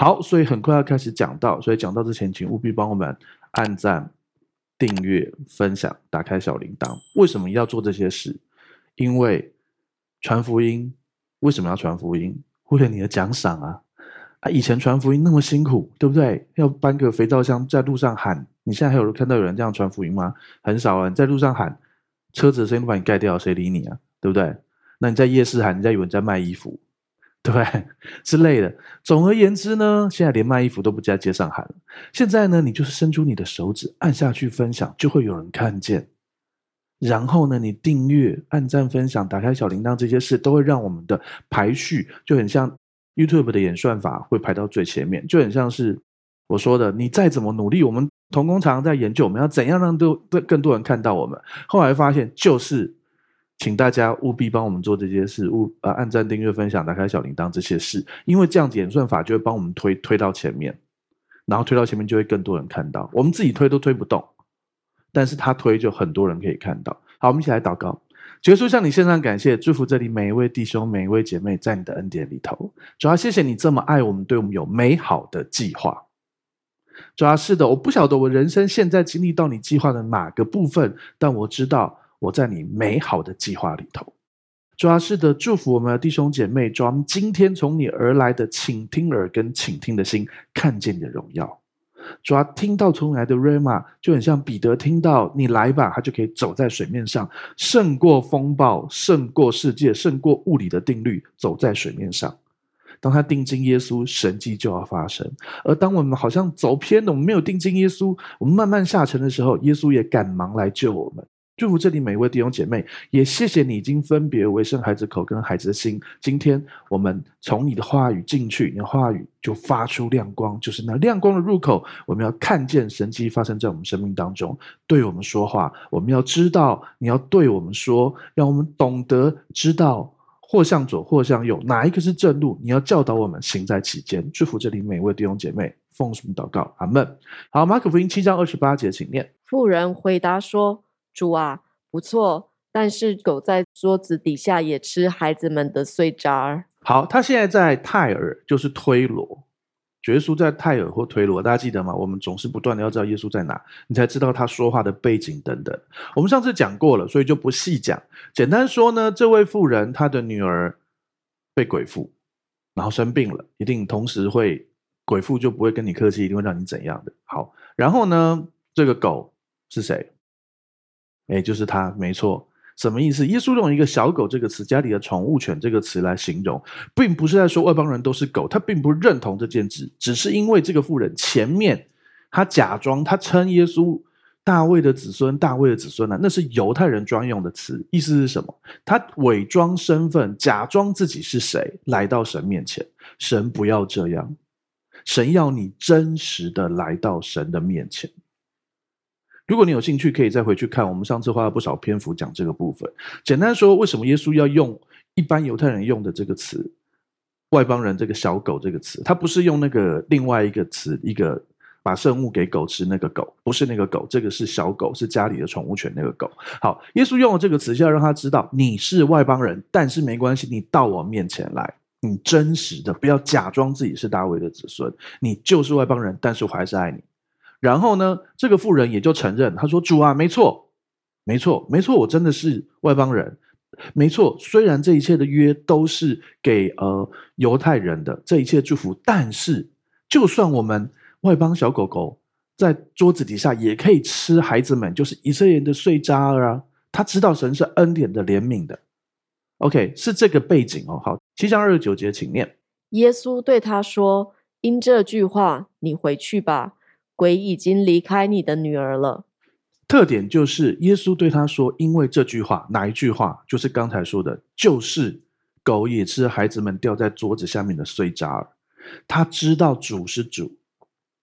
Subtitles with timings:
[0.00, 3.16] 好，所以很快要开始讲到，所以讲到之前，请务必帮我们
[3.50, 4.08] 按赞、
[4.78, 6.96] 订阅、分享、打开小铃铛。
[7.16, 8.38] 为什么要做这些事？
[8.94, 9.52] 因为
[10.20, 10.94] 传福音，
[11.40, 12.40] 为什么要传福音？
[12.68, 13.80] 为了你的奖赏啊！
[14.38, 16.46] 啊，以前传福音那么辛苦，对不对？
[16.54, 20.32] 要搬个肥皂箱在路上喊，你现在还有看到有人这样传福音吗？
[20.62, 21.08] 很少啊！
[21.08, 21.76] 你在路上喊，
[22.32, 23.98] 车子的声音都把你盖掉，谁理你啊？
[24.20, 24.54] 对不对？
[25.00, 26.78] 那你在夜市喊，人家以为你在卖衣服。
[27.50, 27.84] 对不 对？
[28.22, 28.74] 之类的。
[29.02, 31.74] 总而言之呢，现在连卖衣服都不在街上喊了。
[32.12, 36.06] 现在呢，你就是伸出你的手指，按下去分享，就会有人看见。
[37.00, 42.70] 然后呢，你订阅、按赞、分享、打开小铃铛，这些事都会让我们的排序就很像
[43.14, 45.98] YouTube 的演算法会排到最前面，就很像是
[46.48, 50.14] 我说的，你再怎么努力，我们同工常常在研究我们要怎样让都
[50.46, 51.40] 更多人看到我们。
[51.66, 52.94] 后来发现就是。
[53.58, 60.78] 请大家务必帮我们做这些事，务呃按赞、订阅、分享、打开小铃铛这些事，因为这样子演算法就会帮我们推推到前面，
[61.44, 63.10] 然后推到前面就会更多人看到。
[63.12, 64.24] 我们自己推都推不动，
[65.12, 66.96] 但是他推就很多人可以看到。
[67.18, 68.00] 好，我们一起来祷告，
[68.40, 72.72] 结束向你献上感谢，祝福这里每一位弟兄、每一位姐妹在你的恩典里头。
[72.96, 76.04] 主要谢谢你这么爱我们，对我们有美好的计划。
[77.16, 81.97] 主要是的，我不晓得我人生现在经历到你计划的哪个部分，但我知道。
[82.18, 84.12] 我在你美好的计划里头，
[84.76, 91.60] 主要是的祝福我们的弟兄姐妹，主要今天从你而来的倾听耳跟倾听的心，看见你的荣耀。
[92.22, 102.34] 主要听到从来的 Rhema，就很像彼得听到你来吧，他就可以走在水面上，胜过风暴，胜过世界，胜过物理的定律，走在水面上。
[103.00, 105.30] 当他定睛耶稣，神迹就要发生。
[105.64, 111.24] 而当我们好像走偏了，我们没有定睛耶稣，我们慢慢下沉的时候，耶稣也赶忙来救我们。
[111.58, 116.00] 祝福这里每一位弟兄姐妹，也谢谢你已经分别为圣孩子口跟孩子的心。
[116.20, 121.84] 今天我们从你的话语进去，你的话语就发出亮光，就是那亮光的入口。
[122.06, 124.56] 我们要看见神迹发生在我们生命当中，
[124.86, 125.72] 对我们说话。
[125.90, 132.56] 我们要知道你要对我们说，让我们懂得知道或向左或向右，哪一个是正路。
[132.62, 134.24] 你要教导我们行在其间。
[134.32, 136.72] 祝福这里每一位弟兄姐妹，奉什么祷告？
[136.78, 137.18] 阿门。
[137.50, 139.28] 好，马可福音七章二十八节，请念。
[139.44, 140.84] 妇人回答说。
[141.14, 146.64] 主啊，不错，但是狗在桌子底下也吃孩子们的碎渣儿。
[146.80, 149.44] 好，他现在在泰尔，就是推罗。
[150.06, 151.94] 耶稣在泰尔或推罗，大家记得吗？
[151.94, 155.78] 我们总是不断的要知道耶稣在哪，你才知道他说话的背景等等。
[156.16, 158.02] 我们上次讲过了，所以就不细讲。
[158.32, 160.78] 简单说呢，这位妇人她的女儿
[161.52, 162.10] 被鬼附，
[162.74, 164.66] 然后生病了，一定同时会
[165.04, 167.12] 鬼附就不会跟你客气，一定会让你怎样的。
[167.24, 169.34] 好，然后呢，这个狗
[169.68, 170.10] 是谁？
[171.28, 172.46] 哎，就是他，没错。
[172.76, 173.26] 什么意思？
[173.26, 176.62] 耶稣用一个小狗这个词，家里的宠物犬这个词来形容，
[176.94, 181.86] 并不是在说外邦人都是狗，他并不认同这件事，只是因为这个妇人前面
[182.30, 184.00] 他假装他称耶稣
[184.44, 188.54] 大卫的子孙，大卫的子孙呢、那是犹太人专用的词，意思是什么？
[188.84, 192.86] 他伪装身份，假装自己是谁，来到神面前。
[193.18, 194.36] 神不要这样，
[195.04, 198.08] 神要你真实的来到神的面前。
[199.48, 200.86] 如果你有兴趣，可以再回去看。
[200.86, 202.88] 我们上次花了不少篇幅讲这个部分。
[203.24, 204.78] 简单说，为什么耶稣要用
[205.14, 206.70] 一般犹太人用的这个词
[207.50, 209.02] “外邦人”这个小狗这个词？
[209.02, 211.42] 他不是用那个另外一个词，一个
[211.82, 216.30] 把圣物给狗吃那个狗，不是那个狗，这个是小狗，是家里的宠物犬那个狗。
[216.60, 227.02] 好，耶稣用了这个词，是要让他知道你是外邦人，但是没关系，你到我面前来，你真实的，不要假装自己是大卫的子孙，你就是外邦人，但是我还是爱你。
[227.60, 230.70] 然后呢，这个妇人也就承认，他说：“主啊，没错，
[231.24, 233.36] 没错，没错，我真的是外邦人，
[233.94, 234.36] 没错。
[234.38, 239.68] 虽然这一切的约都是给呃犹太人的，这一切祝福，但是
[240.08, 240.90] 就算我们
[241.22, 242.20] 外邦小狗狗
[242.56, 246.62] 在桌子底下也可以吃孩子们，就是以色列人的碎渣啊。
[246.92, 248.78] 他知道神是恩典的、怜悯的。
[249.58, 251.00] OK，是这个背景哦。
[251.04, 252.56] 好，七章二十九节，请念。
[252.90, 254.32] 耶稣对他说
[254.62, 256.74] ：“因这句话，你回去吧。”
[257.18, 259.24] 鬼已经离开你的女儿了。
[259.88, 263.42] 特点就是耶稣对他说：“因为这句话，哪一句话？
[263.48, 265.20] 就是刚才说的，就是
[265.64, 268.46] 狗也吃孩子们掉在桌子下面的碎渣儿。
[269.08, 270.52] 他知道主是主，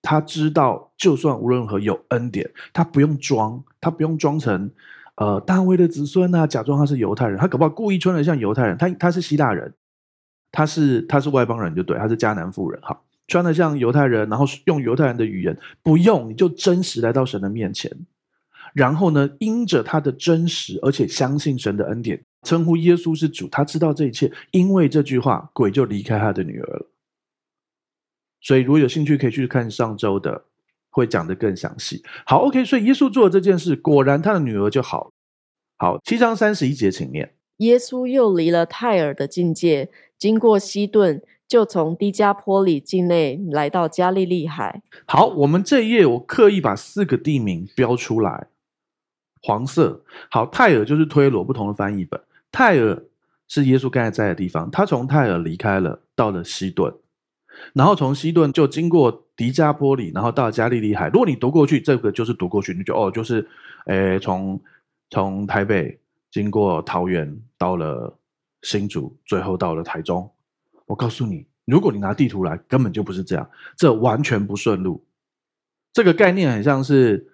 [0.02, 4.70] 他知道就算无论如何有恩典，他不用装，他不用装成
[5.16, 9.74] 呃大卫的子孙啊，假装他是犹太人，他搞不好故意穿得像犹太人，他他是希腊人，
[10.52, 17.92] 他是他是外邦人就对，他是迦南妇人哈。”穿的像犹太人，然后用犹太人的语言，不用你就真实来到神的面前，
[18.74, 26.88] 然后呢，因着他的真实，而且相信神的恩典，称呼耶稣是主，他知道这一切，因为这句话，鬼就离开他的女儿了。
[28.42, 30.46] 所以如果有兴趣，可以去看上周的，
[30.92, 32.04] 会讲得更详细。
[32.26, 35.12] 好，OK，所以耶稣做了这件事，果然他的女儿就好。
[35.78, 37.34] 好，七章三十一节，请念。
[37.58, 44.82] 耶稣又离了泰尔的境界，经过西顿，就从迪加坡里境内来到加利利海。
[45.06, 48.48] 好，我们这一页我刻意把四个地名标出来，
[49.42, 50.04] 黄色。
[50.30, 52.20] 好，泰尔就是推罗，不同的翻译本。
[52.52, 53.04] 泰尔
[53.48, 56.94] 是耶稣刚才在的地方，他从泰尔离开了，到了西顿，
[57.74, 61.10] 然后从西顿就经过迪加坡里，然后到加利利海。
[61.10, 63.48] 如果你读过去，这个就是读过去，你就哦，就是，
[63.88, 64.60] 诶，从
[65.10, 66.00] 从台北。
[66.32, 68.14] 经过桃园，到了
[68.62, 70.30] 新竹，最后到了台中。
[70.86, 75.04] 我告诉你，如果你拿地图来，根本就不是这样，这完全不顺路。
[75.94, 77.28] 这个概念很像是，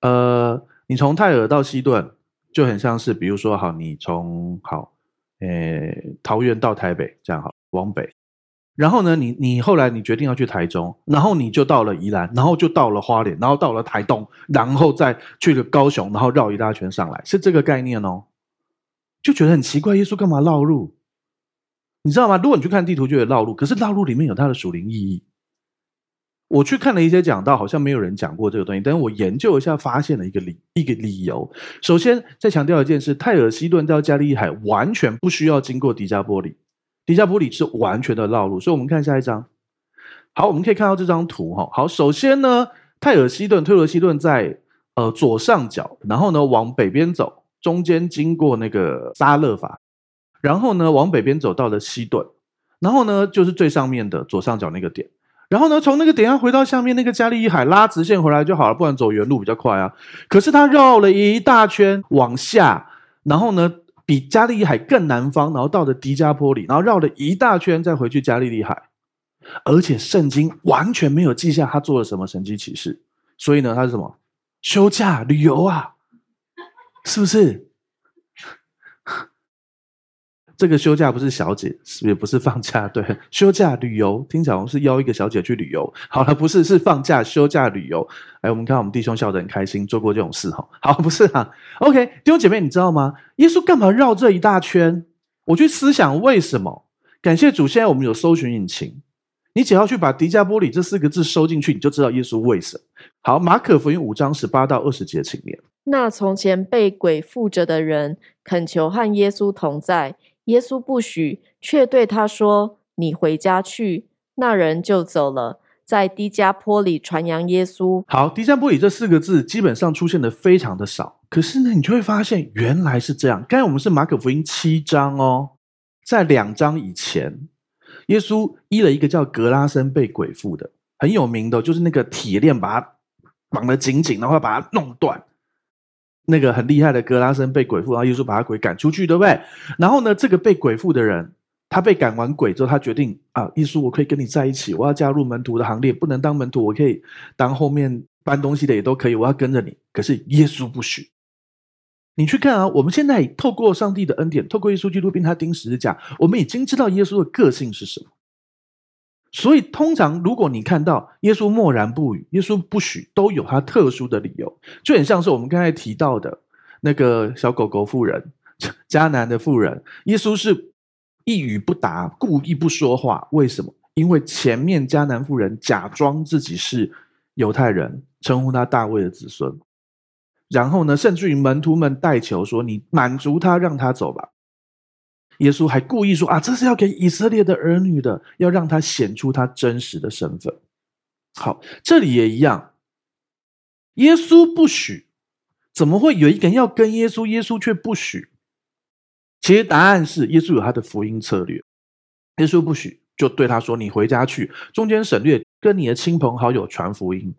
[0.00, 2.10] 呃，你从泰尔到西顿，
[2.52, 4.92] 就很像是，比如说，好，你从好，
[5.38, 8.12] 诶，桃园到台北，这样好，往北。
[8.76, 18.24] 然后呢，你你后来你决定要去台中，然后你就到了宜兰，然后就到了花莲，然后到了台东，然后再去了高雄，然后绕一大圈上来，是这个概念哦。
[19.22, 20.96] 就觉得很奇怪，耶稣干嘛绕路？
[22.02, 22.38] 你知道吗？
[22.42, 25.22] 如果你去看地图，就有绕路，可是绕路里面有它的属灵意义。
[26.48, 31.48] 我去看了一些讲道，好像没有人讲过这个东西，但是我研究一下，发现了一个理一个理由。
[31.80, 36.56] 首先，再强调一件事：泰尔西顿到加利利海完全不需要经过迪加波里，
[37.06, 38.58] 迪加波里是完全的绕路。
[38.58, 39.44] 所以，我们看下一张。
[40.34, 41.68] 好，我们可以看到这张图哈。
[41.72, 42.68] 好，首先呢，
[42.98, 44.58] 泰尔西顿、推罗西顿在
[44.94, 47.44] 呃左上角，然后呢往北边走。
[47.60, 49.79] 中间经过那个沙勒法，
[50.40, 52.26] 然后呢往北边走到了西顿，
[52.78, 55.08] 然后呢就是最上面的左上角那个点，
[55.48, 59.92] 然后呢从那个点要回到下面那个加利利海拉直线回来就好了，不然走原路比较快啊。
[60.28, 62.90] 可是他绕了一大圈往下，
[63.22, 63.72] 然后呢
[64.06, 68.82] 比加利利海更南方，然后到了迪加波里，然后绕了一大圈再回去加利利海，
[69.64, 73.02] 而且圣经完全没有记下他做了什么神迹奇事，
[73.36, 74.18] 所以呢他是什么
[74.62, 75.94] 休假旅游啊？
[77.04, 77.69] 是不是？
[80.60, 85.90] 这个休假不是小姐，也不是放假， 对，休假旅游，听起来是邀一个小姐去旅游。
[86.10, 88.06] 好了，不是，是放假休假旅游。
[88.42, 90.68] 哎，我们看我们弟兄笑得很开心，做过这种事哈。
[90.82, 91.50] 好，不是哈。
[91.78, 93.14] OK，弟兄姐妹，你知道吗？
[93.36, 95.02] 耶稣干嘛绕这一大圈？
[95.46, 96.84] 我去思想为什么？
[97.22, 99.00] 感谢主，现在我们有搜寻引擎，
[99.54, 102.82] 你只要去把“迪迦波里”这四个字收进去，你就知道耶稣为什么。
[103.22, 105.58] 好，马可福音五章十八到二十节，请念。
[105.84, 110.14] 那从前被鬼附着的人恳求和耶稣同在，
[110.46, 114.06] 耶稣不许，却对他说：“你回家去。”
[114.36, 118.02] 那人就走了，在低加坡里传扬耶稣。
[118.06, 123.44] 好，低加坡里这四个字基本上出现的非常的少，可是呢，你就会发现原来是这样。
[123.46, 125.50] 刚才我们是马可福音七章哦，
[126.06, 127.48] 在两章以前，
[128.06, 132.92] 耶稣医了一个叫格拉森被鬼附的，很有名的，就是那个铁链把他
[133.50, 135.22] 绑得紧紧，然后把它弄断。
[136.30, 139.38] 那个很厉害的格拉森被鬼附，然后耶稣把他鬼赶出去，对不对？
[139.78, 141.32] 然后呢，这个被鬼附的人，
[141.68, 145.92] 他被赶完鬼之后，他决定啊，耶稣，我可以跟你在一起，我要加入门徒的行列。
[145.92, 147.02] 不能当门徒，我可以
[147.36, 149.76] 当后面搬东西的也都可以，我要跟着你。
[149.92, 151.10] 可是耶稣不许。
[152.16, 158.06] 你去看啊，我们现在透过上帝的恩典，透过耶稣基督并他钉十字架，我们已经知道耶稣的个性是什么。
[159.32, 166.38] 所以，通常如果你看到耶稣默然不语，耶稣不许，都有他特殊的理由，就很像是我们刚才提到的
[166.80, 168.32] 那个小狗狗妇人，
[168.90, 170.72] 迦南的妇人，耶稣是
[171.24, 173.28] 一语不答，故意不说话。
[173.30, 173.72] 为什么？
[173.94, 176.90] 因为前面迦南妇人假装自己是
[177.34, 179.58] 犹太人，称呼他大卫的子孙，
[180.48, 184.30] 然后呢，甚至于门徒们代求说：“你满足他，让他走吧。”
[185.40, 190.54] 耶稣还故意说：“啊，这是要给以色列的儿女的，要让他显出他真实的身份。”
[191.36, 192.72] 好，这里也一样。
[193.94, 195.06] 耶稣不许，
[195.72, 198.28] 怎么会有一个人要跟耶稣，耶稣却不许？
[199.40, 201.62] 其实答案是，耶稣有他的福音策略。
[202.36, 207.34] 耶稣不许，就对他说：“你回家去，中间省略，跟你的亲朋好友传福音。”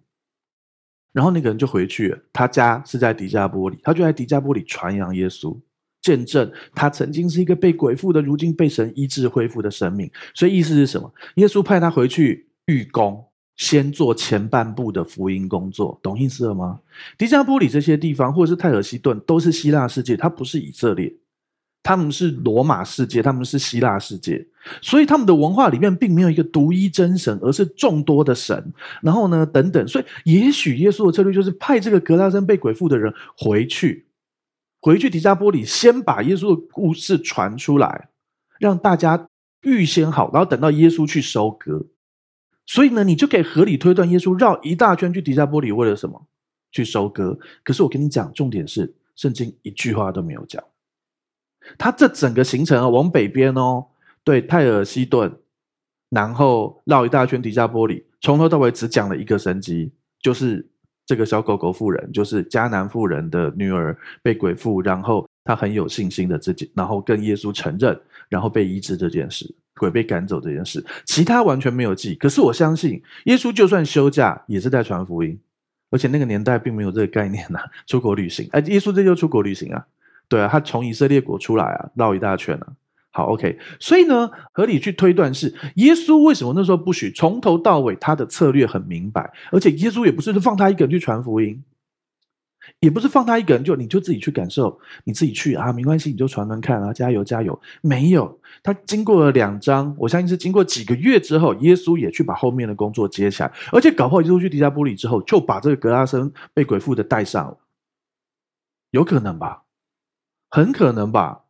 [1.14, 5.60] 然后那个人就回去了，他家是在迪加波里，他就在迪加波里传扬耶稣。
[6.02, 10.10] 见证他曾经是一个被鬼附的，如今被神医治恢复的生命。
[10.34, 11.14] 所以意思是什么？
[11.36, 13.24] 耶稣派他回去预工，
[13.58, 16.80] 先做前半部的福音工作，懂意思了吗？
[17.18, 21.14] 迪加波里这些地方，或者是泰尔西顿，都是希腊世界，它不是以色列，
[21.84, 24.44] 他们是罗马世界，他们是希腊世界，
[24.82, 28.74] 所以他们的文化里面并没有一个独一真神，而是众多的神。
[29.02, 34.08] 然后呢，等等，所以也许耶稣的策略就是派这个格拉森被鬼附的人回去。
[34.82, 38.10] 回去迪加波里，先把耶稣的故事传出来，
[38.60, 39.30] 让大家
[39.62, 41.86] 预先好，然后等到耶稣去收割。
[42.66, 46.28] 所以呢，你就可以合理推断，耶稣绕一大圈去迪加波里为了什么？
[46.72, 47.38] 去收割。
[47.64, 50.64] 可是我跟你讲，重点是圣经一句话都没有讲。
[51.78, 53.86] 他这整个行程啊，往北边哦，
[54.24, 55.38] 对，泰尔西顿，
[56.10, 60.71] 然后绕一大圈迪加波里，从头到尾只讲了一个神迹，就是
[61.12, 68.00] 这个小狗狗妇人，就是迦南妇人的女儿被鬼附，然后她很有信心的自己，然后跟耶稣承认，
[68.30, 72.16] 然后被医治这件事，鬼被赶走这件事，其他完全没有记。
[72.16, 75.38] 可是我相信，耶稣就算休假，也是在传福音，
[75.90, 79.86] 而且那个年代并没有这个概念呐、出国旅行，哎，耶稣这就出国旅行啊。
[80.30, 82.68] 对啊，他从以色列国出来啊，绕一大圈啊。
[83.14, 87.12] 好，OK，所以呢，合理去推断是耶稣为什么那时候不许？
[87.12, 91.62] 从头到尾他的策略很明白，而且耶稣也不是放他一个人去传福音，
[92.80, 97.60] 也不是放他一个人就你就自己去感受，你自己去啊，没关系，你就传传看啊，加油加油。
[97.82, 107.58] 没有，他经过了两章，我相信是经过几个月之后，耶稣也去把后面的工作接起来，而且搞不好耶稣去迪加波里之后，就把这个格拉森被鬼附的带上了，
[108.92, 109.64] 有可能吧？
[110.50, 111.42] 很可能吧。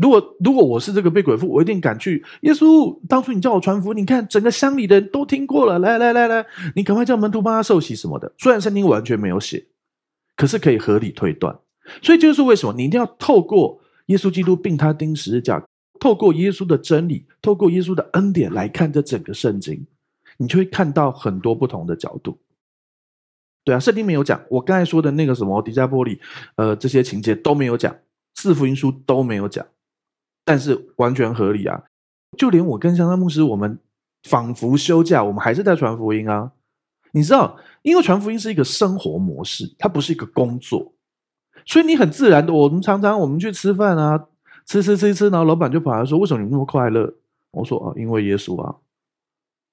[0.00, 2.24] 如果如果我是这个被鬼附，我一定赶去。
[2.40, 5.78] 耶稣，当初你叫我传福音，你看整个乡里的人都听过了。
[5.78, 8.32] 来来来来，你赶快叫门徒帮他受洗什么的。
[8.38, 9.66] 虽然圣经完全没有写，
[10.36, 11.54] 可是可以合理推断。
[12.00, 15.62] 所以就是为什么你一定要透过耶稣基督并他钉十字架，
[15.98, 19.86] 透过耶稣的真理，透过耶稣的恩典来看这整个圣经，
[20.38, 22.38] 你就会看到很多不同的角度。
[23.64, 26.18] 对啊，圣经没有讲，我刚才说的那个什么迪迦波利，
[26.56, 27.94] 呃，这些情节都没有讲。
[28.36, 29.66] 四福音书都没有讲，
[30.44, 31.82] 但是完全合理啊！
[32.36, 33.78] 就连我跟香山牧师，我们
[34.24, 36.52] 仿佛休假，我们还是在传福音啊！
[37.12, 40.92] 你知道，因为传福音是一个生活模式，它不是一个工作，
[41.66, 44.26] 所以你很自然的，我们常常我们去吃饭啊，
[44.66, 47.12] 吃吃吃吃，然后老板就跑来说：“为什么你那么快乐？”
[47.52, 48.76] 我说：“啊，因为耶稣啊！”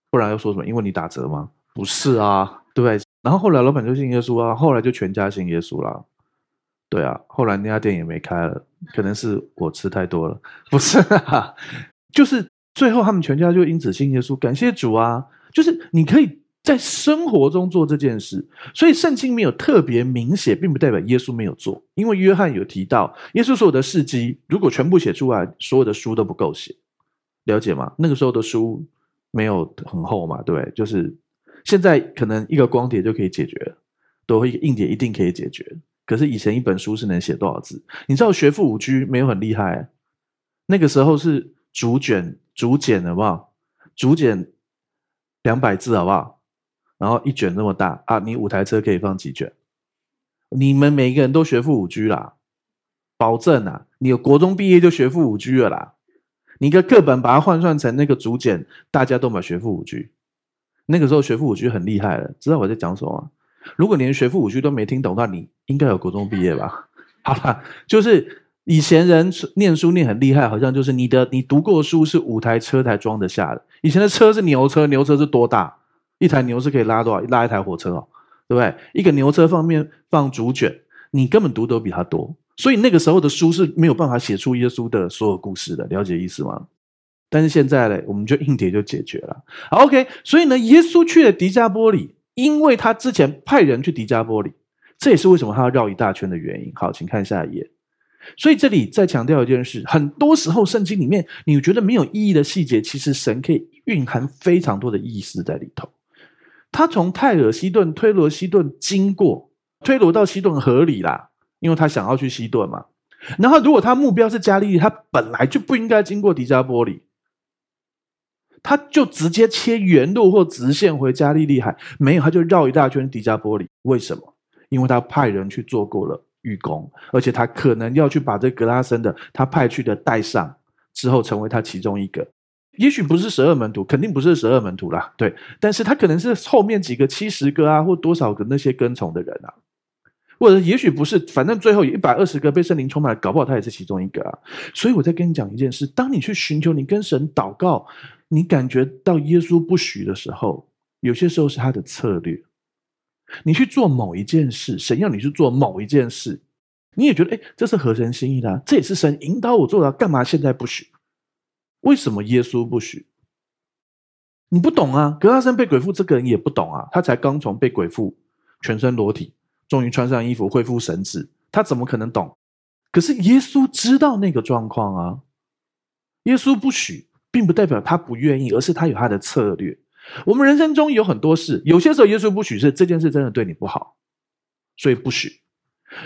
[0.09, 0.65] 不然又说什么？
[0.65, 1.51] 因为你打折吗？
[1.73, 2.99] 不是啊，对不对？
[3.21, 6.05] 然后后来老板就信耶稣啊，后来就全家信耶稣了。
[6.89, 11.53] 对啊，后来那家店也没开了，可能是我吃太多了，不是啊，
[12.11, 15.25] 就是最后他们全家就因此信耶稣，感谢主啊！
[15.53, 26.75] 就是你可以在生活中做这件事，所以圣经没有特别明写，并不代表耶稣没有做，因为约翰有提到，耶稣所有的事迹如果全部写出来，所有的书都不够写，
[27.45, 27.93] 了解吗？
[27.97, 28.85] 那个时候的书
[29.31, 31.15] 没有很厚嘛，对，就是
[31.63, 33.73] 现在可能一个光碟就可以解决，
[34.25, 35.65] 多一个硬碟一定可以解决。
[36.07, 37.83] 可是以前一本书是能写多少字？
[38.07, 39.89] 你知道学富五车没有很厉害，
[40.65, 43.53] 那个时候是竹卷竹简好不好？
[43.95, 44.51] 竹简
[45.43, 46.41] 两百字好不好？
[46.97, 48.19] 然后一卷那么大啊！
[48.19, 49.53] 你五台车可以放几卷？
[50.49, 52.35] 你们每个人都学富五车啦，
[53.17, 53.85] 保证啊！
[53.99, 55.93] 你有国中毕业就学富五车了啦。
[56.59, 59.97] 你一个课本把它换算成那个竹简，大家都买学富五车。
[60.87, 63.29] 那个时候学富五车很厉害了，知道我在讲什么吗？
[63.75, 66.87] 如果连学富五车都没听懂，那你应该有国中毕业吧？
[67.23, 73.61] 好吧，就是以前人念书念很厉害，好像就是你的你读过书是五台车才装得下的。
[73.81, 75.75] 以前的车是牛车，牛车是多大？
[76.19, 77.19] 一台牛是可以拉多少？
[77.27, 78.07] 拉一台火车哦，
[78.47, 78.73] 对不对？
[78.93, 80.73] 一个牛车方面放竹卷，
[81.11, 82.35] 你根本读得比他多。
[82.55, 86.67] 所以那个时候的书是没有办法写出耶稣的所有故事的，了解意思吗？
[87.29, 89.43] 但是现在呢，我们就硬碟就解决了。
[89.69, 92.15] 好，OK，所以呢，耶稣去了迪加波里。
[92.37, 94.51] 因为他之前派人去迪加波里，
[94.99, 96.71] 这也是为什么他要绕一大圈的原因。
[96.75, 97.71] 好，请看下一页。
[98.37, 105.89] 所以这里再强调一件事：很多时候圣经里面你觉得没有意义的细节，其实神可以蕴含非常多的意思在里头。
[106.71, 109.49] 他从泰尔西顿、推罗西顿经过，
[109.83, 111.29] 推罗到西顿合理啦，
[111.59, 112.85] 因为他想要去西顿嘛。
[113.39, 117.01] 然后如果他目标是加利利，他本来就不应该经过迪加波里。
[118.63, 123.67] 他就直接切原路或直线回加利利海，没有，他就绕一大圈迪加波里。
[123.83, 124.33] 为什么？
[124.69, 130.53] 因为他派人去做过了预工，而且他可能要去把这格拉森的他派去的带上，
[130.93, 132.27] 之后成为他其中一个。
[132.77, 135.33] 也许不是十二门徒，肯定不是十二门徒啦，对。
[135.61, 139.53] 但是他可能是后面几个七十个啊，或多少个那些跟从的人啊，
[140.37, 144.37] 或者也许不是，反正最后有一百二十个被圣灵充满，搞不好他也是其中一个啊。
[144.73, 147.87] 所以我在跟你讲一件事：当你去寻求，你跟神祷告。
[148.29, 150.69] 你感觉到耶稣不许的时候，
[150.99, 152.43] 有些时候是他的策略。
[153.43, 156.41] 你去做某一件事，神要你去做某一件事，
[156.95, 160.87] 你也觉得，哎，这是合神心意的啊，这也是神引导我做的，干嘛现在不许？
[161.81, 163.05] 为什么耶稣不许？
[164.49, 168.17] 你不懂啊，格拉森被鬼附，这个人也不懂啊，他才刚从被鬼附，
[168.61, 169.33] 全身裸体，
[169.67, 172.37] 终于穿上衣服，恢复神智，他怎么可能懂？
[172.91, 175.19] 可是耶稣知道那个状况啊，
[176.23, 177.07] 耶稣不许。
[177.37, 179.77] 并不代表他不愿意，而是他有他的策略。
[180.25, 183.95] 我们人生中有很多事，有些时候耶稣不许是这件事真的对你不好，
[184.75, 185.41] 所以不许。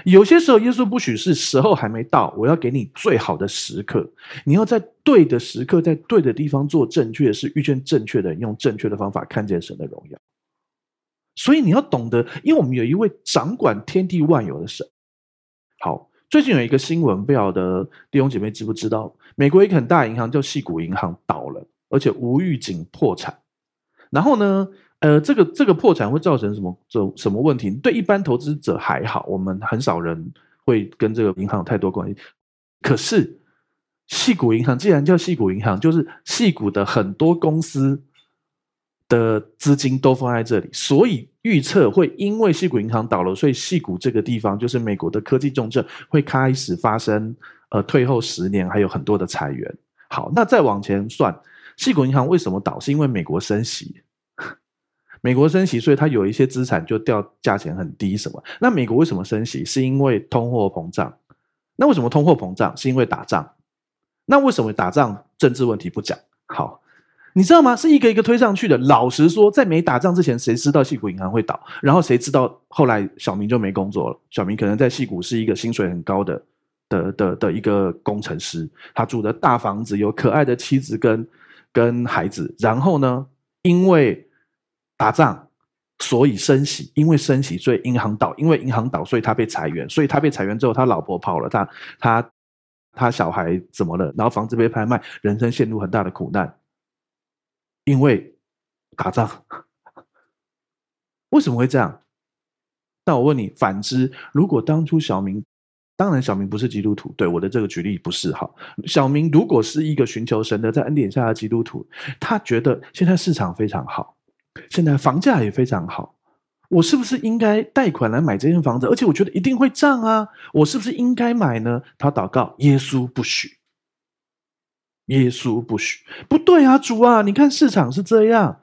[0.04, 4.12] 有些时候，耶稣不许是时候还没到，我要给你最好的时刻，
[4.44, 10.20] 你要在对的时刻，在对的地方做正确的事，遇见正确的人，用正确的方法看见神的荣耀。
[11.36, 14.86] 所以你要懂得，因为我们有一位掌管天地万有的神。
[15.80, 19.14] 好，最近有一个新闻，不晓得弟兄姐妹知不知道？
[19.36, 23.38] 美国一个很大银行叫矽谷银行倒了，而且无预警破产。
[24.10, 24.70] 然后呢？
[25.00, 27.72] 呃，这个这个破产会造成什么这什么问题？
[27.72, 30.32] 对一般投资者还好，我们很少人
[30.64, 32.16] 会跟这个银行有太多关系。
[32.82, 33.42] 可是，
[34.08, 38.02] 矽谷银行既然叫矽谷银行，就是矽谷的很多公司
[39.10, 47.36] 的资金都放在这里，所以预测会因为矽谷银行倒了，所以矽谷这个地方就是美国的科技重镇，会开始发生
[47.70, 49.78] 呃退后十年，还有很多的裁员。
[50.10, 51.34] 好，那再往前算，
[51.78, 52.80] 矽谷银行为什么倒？
[52.80, 54.02] 是因为美国升息。
[55.22, 58.44] 美国升息，所以它有一些资产就掉价钱很低，什么？
[58.60, 59.64] 那美国为什么升息？
[59.64, 61.16] 是因为通货膨胀。
[61.76, 62.76] 那为什么通货膨胀？
[62.76, 63.54] 是因为打仗。
[64.26, 65.26] 那为什么打仗？
[65.38, 66.18] 政治问题不讲。
[66.48, 66.81] 好，
[67.34, 67.76] 你知道吗？
[67.76, 68.78] 是一个一个推上去的。
[68.78, 71.60] 老实说，在没打仗之前，谁知道戏谷银行会倒？
[71.82, 74.20] 然后谁知道后来小明就没工作了？
[74.30, 76.42] 小明可能在戏谷是一个薪水很高的
[76.90, 81.28] 的的的一个工程师，他住的大房子，有可爱的妻子跟
[81.72, 82.54] 跟孩子。
[82.60, 83.26] 然后呢，
[83.62, 84.28] 因为
[84.98, 85.48] 打仗，
[86.00, 92.30] 所以升息，因为升息，所以银行倒，因为银行倒，所以他被裁员，所以他被裁员之后，他老婆跑了，他他
[92.94, 94.14] 他小孩怎么了？
[94.18, 96.54] 然后房子被拍卖，人生陷入很大的苦难，
[97.86, 98.36] 因为
[98.96, 99.44] 打仗。
[101.30, 102.02] 为什么会这样？
[103.06, 105.44] 那我问你，反之，如果当初小明，
[105.96, 108.50] 当然小明不是基督徒，对我的这个举例不是哈。
[108.86, 111.88] 小明如果是一个寻求神的，在恩典下的基督徒，
[112.20, 114.18] 他觉得现在市场非常好。
[114.70, 116.16] 现在房价也非常好，
[116.70, 118.86] 我是不是应该贷款来买这间房子？
[118.88, 121.82] 而且我觉得一定会涨啊，我是不是应该买呢？
[121.98, 123.58] 他祷告，耶稣不许，
[125.08, 128.58] 耶稣不许，不对啊，主啊，你看市场是这样。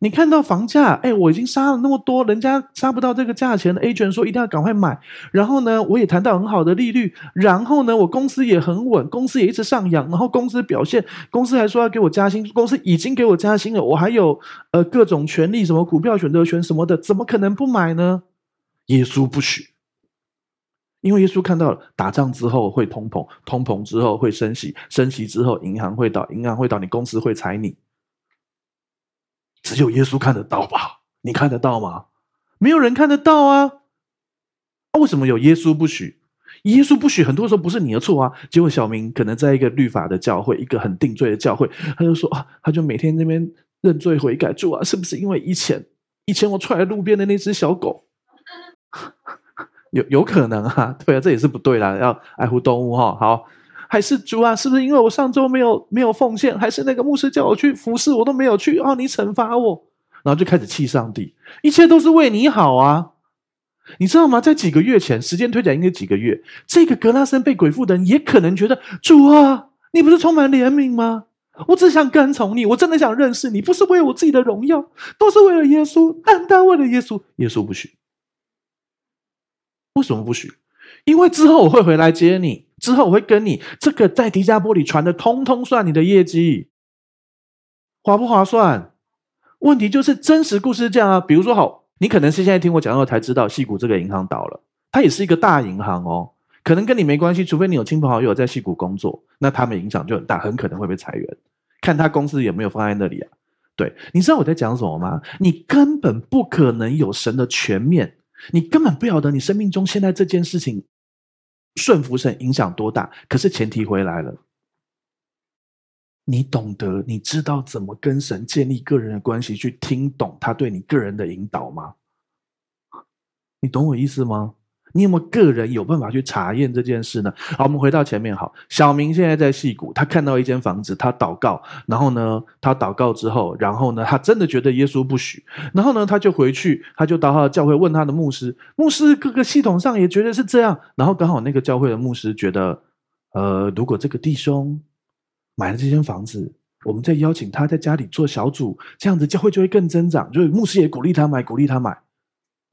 [0.00, 4.98] 你看到房价，哎，我已经杀了那么多，人家杀不到这个价钱的 agent 说一定要赶快买。
[5.30, 7.14] 然后呢，我也谈到很好的利率。
[7.34, 10.08] 然后呢，我公司也很稳，公司也一直上扬。
[10.10, 13.80] 然后公司表现，公司还说要给我加薪，公司已经给我加薪了。
[13.80, 14.40] 我还有
[14.72, 18.24] 呃各种权利，什么股票选择权什么的，怎么可能不买呢？
[18.86, 19.68] 耶稣不许，
[21.02, 27.76] 因为耶稣看到了打仗之后会通膨，通膨之后会升息，升息之后银行会倒，银行会倒，你公司会裁你。
[29.62, 31.02] 只有耶稣看得到吧？
[31.20, 32.06] 你看得到吗？
[32.58, 33.80] 没有人看得到啊！
[34.98, 36.20] 为什么有耶稣不许？
[36.64, 38.32] 耶稣不许，很多时候不是你的错啊。
[38.50, 45.84] 结果小明可能在一个律法的教会，一个很定罪的教会，他就说啊，他就每天那边认罪悔改，主啊，是不是因为以前
[46.26, 48.04] 以前我踹路边的那只小狗？
[49.92, 53.16] 有有可能啊， 对啊，这也是不对啦，要爱护动物哈。
[53.18, 53.44] 好。
[53.88, 54.56] 还是主啊？
[54.56, 56.58] 是不是因为我上周没有没有奉献？
[56.58, 58.78] 还是那个牧师叫我去服侍，我都没有去？
[58.78, 59.84] 哦，你惩罚我，
[60.22, 61.34] 然后就开始气上帝。
[61.60, 63.10] 一切都是为你好啊！
[63.98, 64.40] 你知道吗？
[64.40, 71.24] 在几个月前，时间推展应该几个月，这个格拉森被鬼附的人也可能觉得主啊，你不是充满怜悯吗？
[71.68, 74.82] 我只想跟从你，我真的想认识你，不是为我自己的荣耀，
[75.18, 77.20] 都是为了耶稣，单单为了耶稣。
[77.36, 77.90] 耶稣不许，
[79.94, 80.52] 为什么不许？
[81.04, 82.66] 因为之后我会回来接你。
[82.78, 86.68] 之后我会跟你这个在迪加波里传的，通通算你的业绩，
[88.02, 88.92] 划不划算？
[89.60, 91.20] 问题就是真实故事是这样啊。
[91.20, 96.30] 比如说，好，你可能是现在听我讲后才知道，矽谷这个银行倒了，它也是一个大银行哦，
[96.64, 101.36] 可能跟你没关系，除非你有亲朋好友在矽谷工作，那他们影响就很大，很可能会被裁员。
[101.80, 103.30] 看他公司有没有放在那里啊？
[103.76, 105.22] 对，你知道我在讲什么吗？
[105.38, 108.16] 你根本不可能有神的全面，
[108.50, 110.84] 你根本不晓得你生命中现在这件事情。
[111.76, 113.10] 顺服神影响多大？
[113.30, 114.36] 可是前提回来了，
[116.26, 121.94] 你懂得，你知道怎么跟神建立个人的关系，去听懂他对你个人的引导吗？
[123.60, 124.54] 你懂我意思吗？
[124.92, 127.32] 你有没有个人有办法去查验这件事呢？
[127.56, 128.36] 好，我们回到前面。
[128.36, 142.82] 好，小明现在在矽谷，他看到一间房子，他祷告，然后呢，他祷告之后，然后呢，他真的觉得耶稣不许，然后呢，他就回去，他就到他的教会问他的牧师，牧师各个系统上也觉得是这样，然后刚好那个教会的牧师觉得，
[143.34, 144.80] 呃，如果这个弟兄
[145.54, 146.52] 买了这间房子，
[146.84, 151.96] 我们再邀请他在家里做小组，这样子教会就会更增长，就是牧师也鼓励他买，鼓励他买，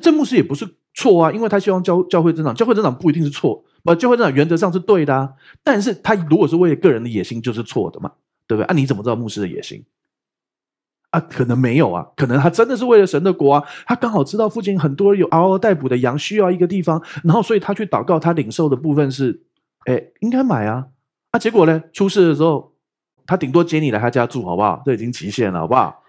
[0.01, 0.79] 这牧师也不是。
[0.93, 5.34] 错啊，因为他希望教教会增长，教会增长不一定是错，不，教会增长原则上是对的啊。
[5.63, 8.12] 但是他如果是为了个人的野心，就是错的嘛，
[8.47, 8.65] 对不对？
[8.65, 9.86] 啊，你怎么知道牧师的野心？
[11.12, 19.41] 啊，可能没有啊，可能他真的是为了神的国啊，他刚好知道附近很多有嗷嗷待哺的羊需要一个地方，然后所以他去祷告，他领受的部分是，
[19.86, 20.88] 哎，应该买啊，
[21.32, 22.73] 啊，结果呢，出事的时候，
[23.25, 24.84] 他顶多接你来他家住，好不好？
[24.86, 26.04] 这已经极限了，好不好？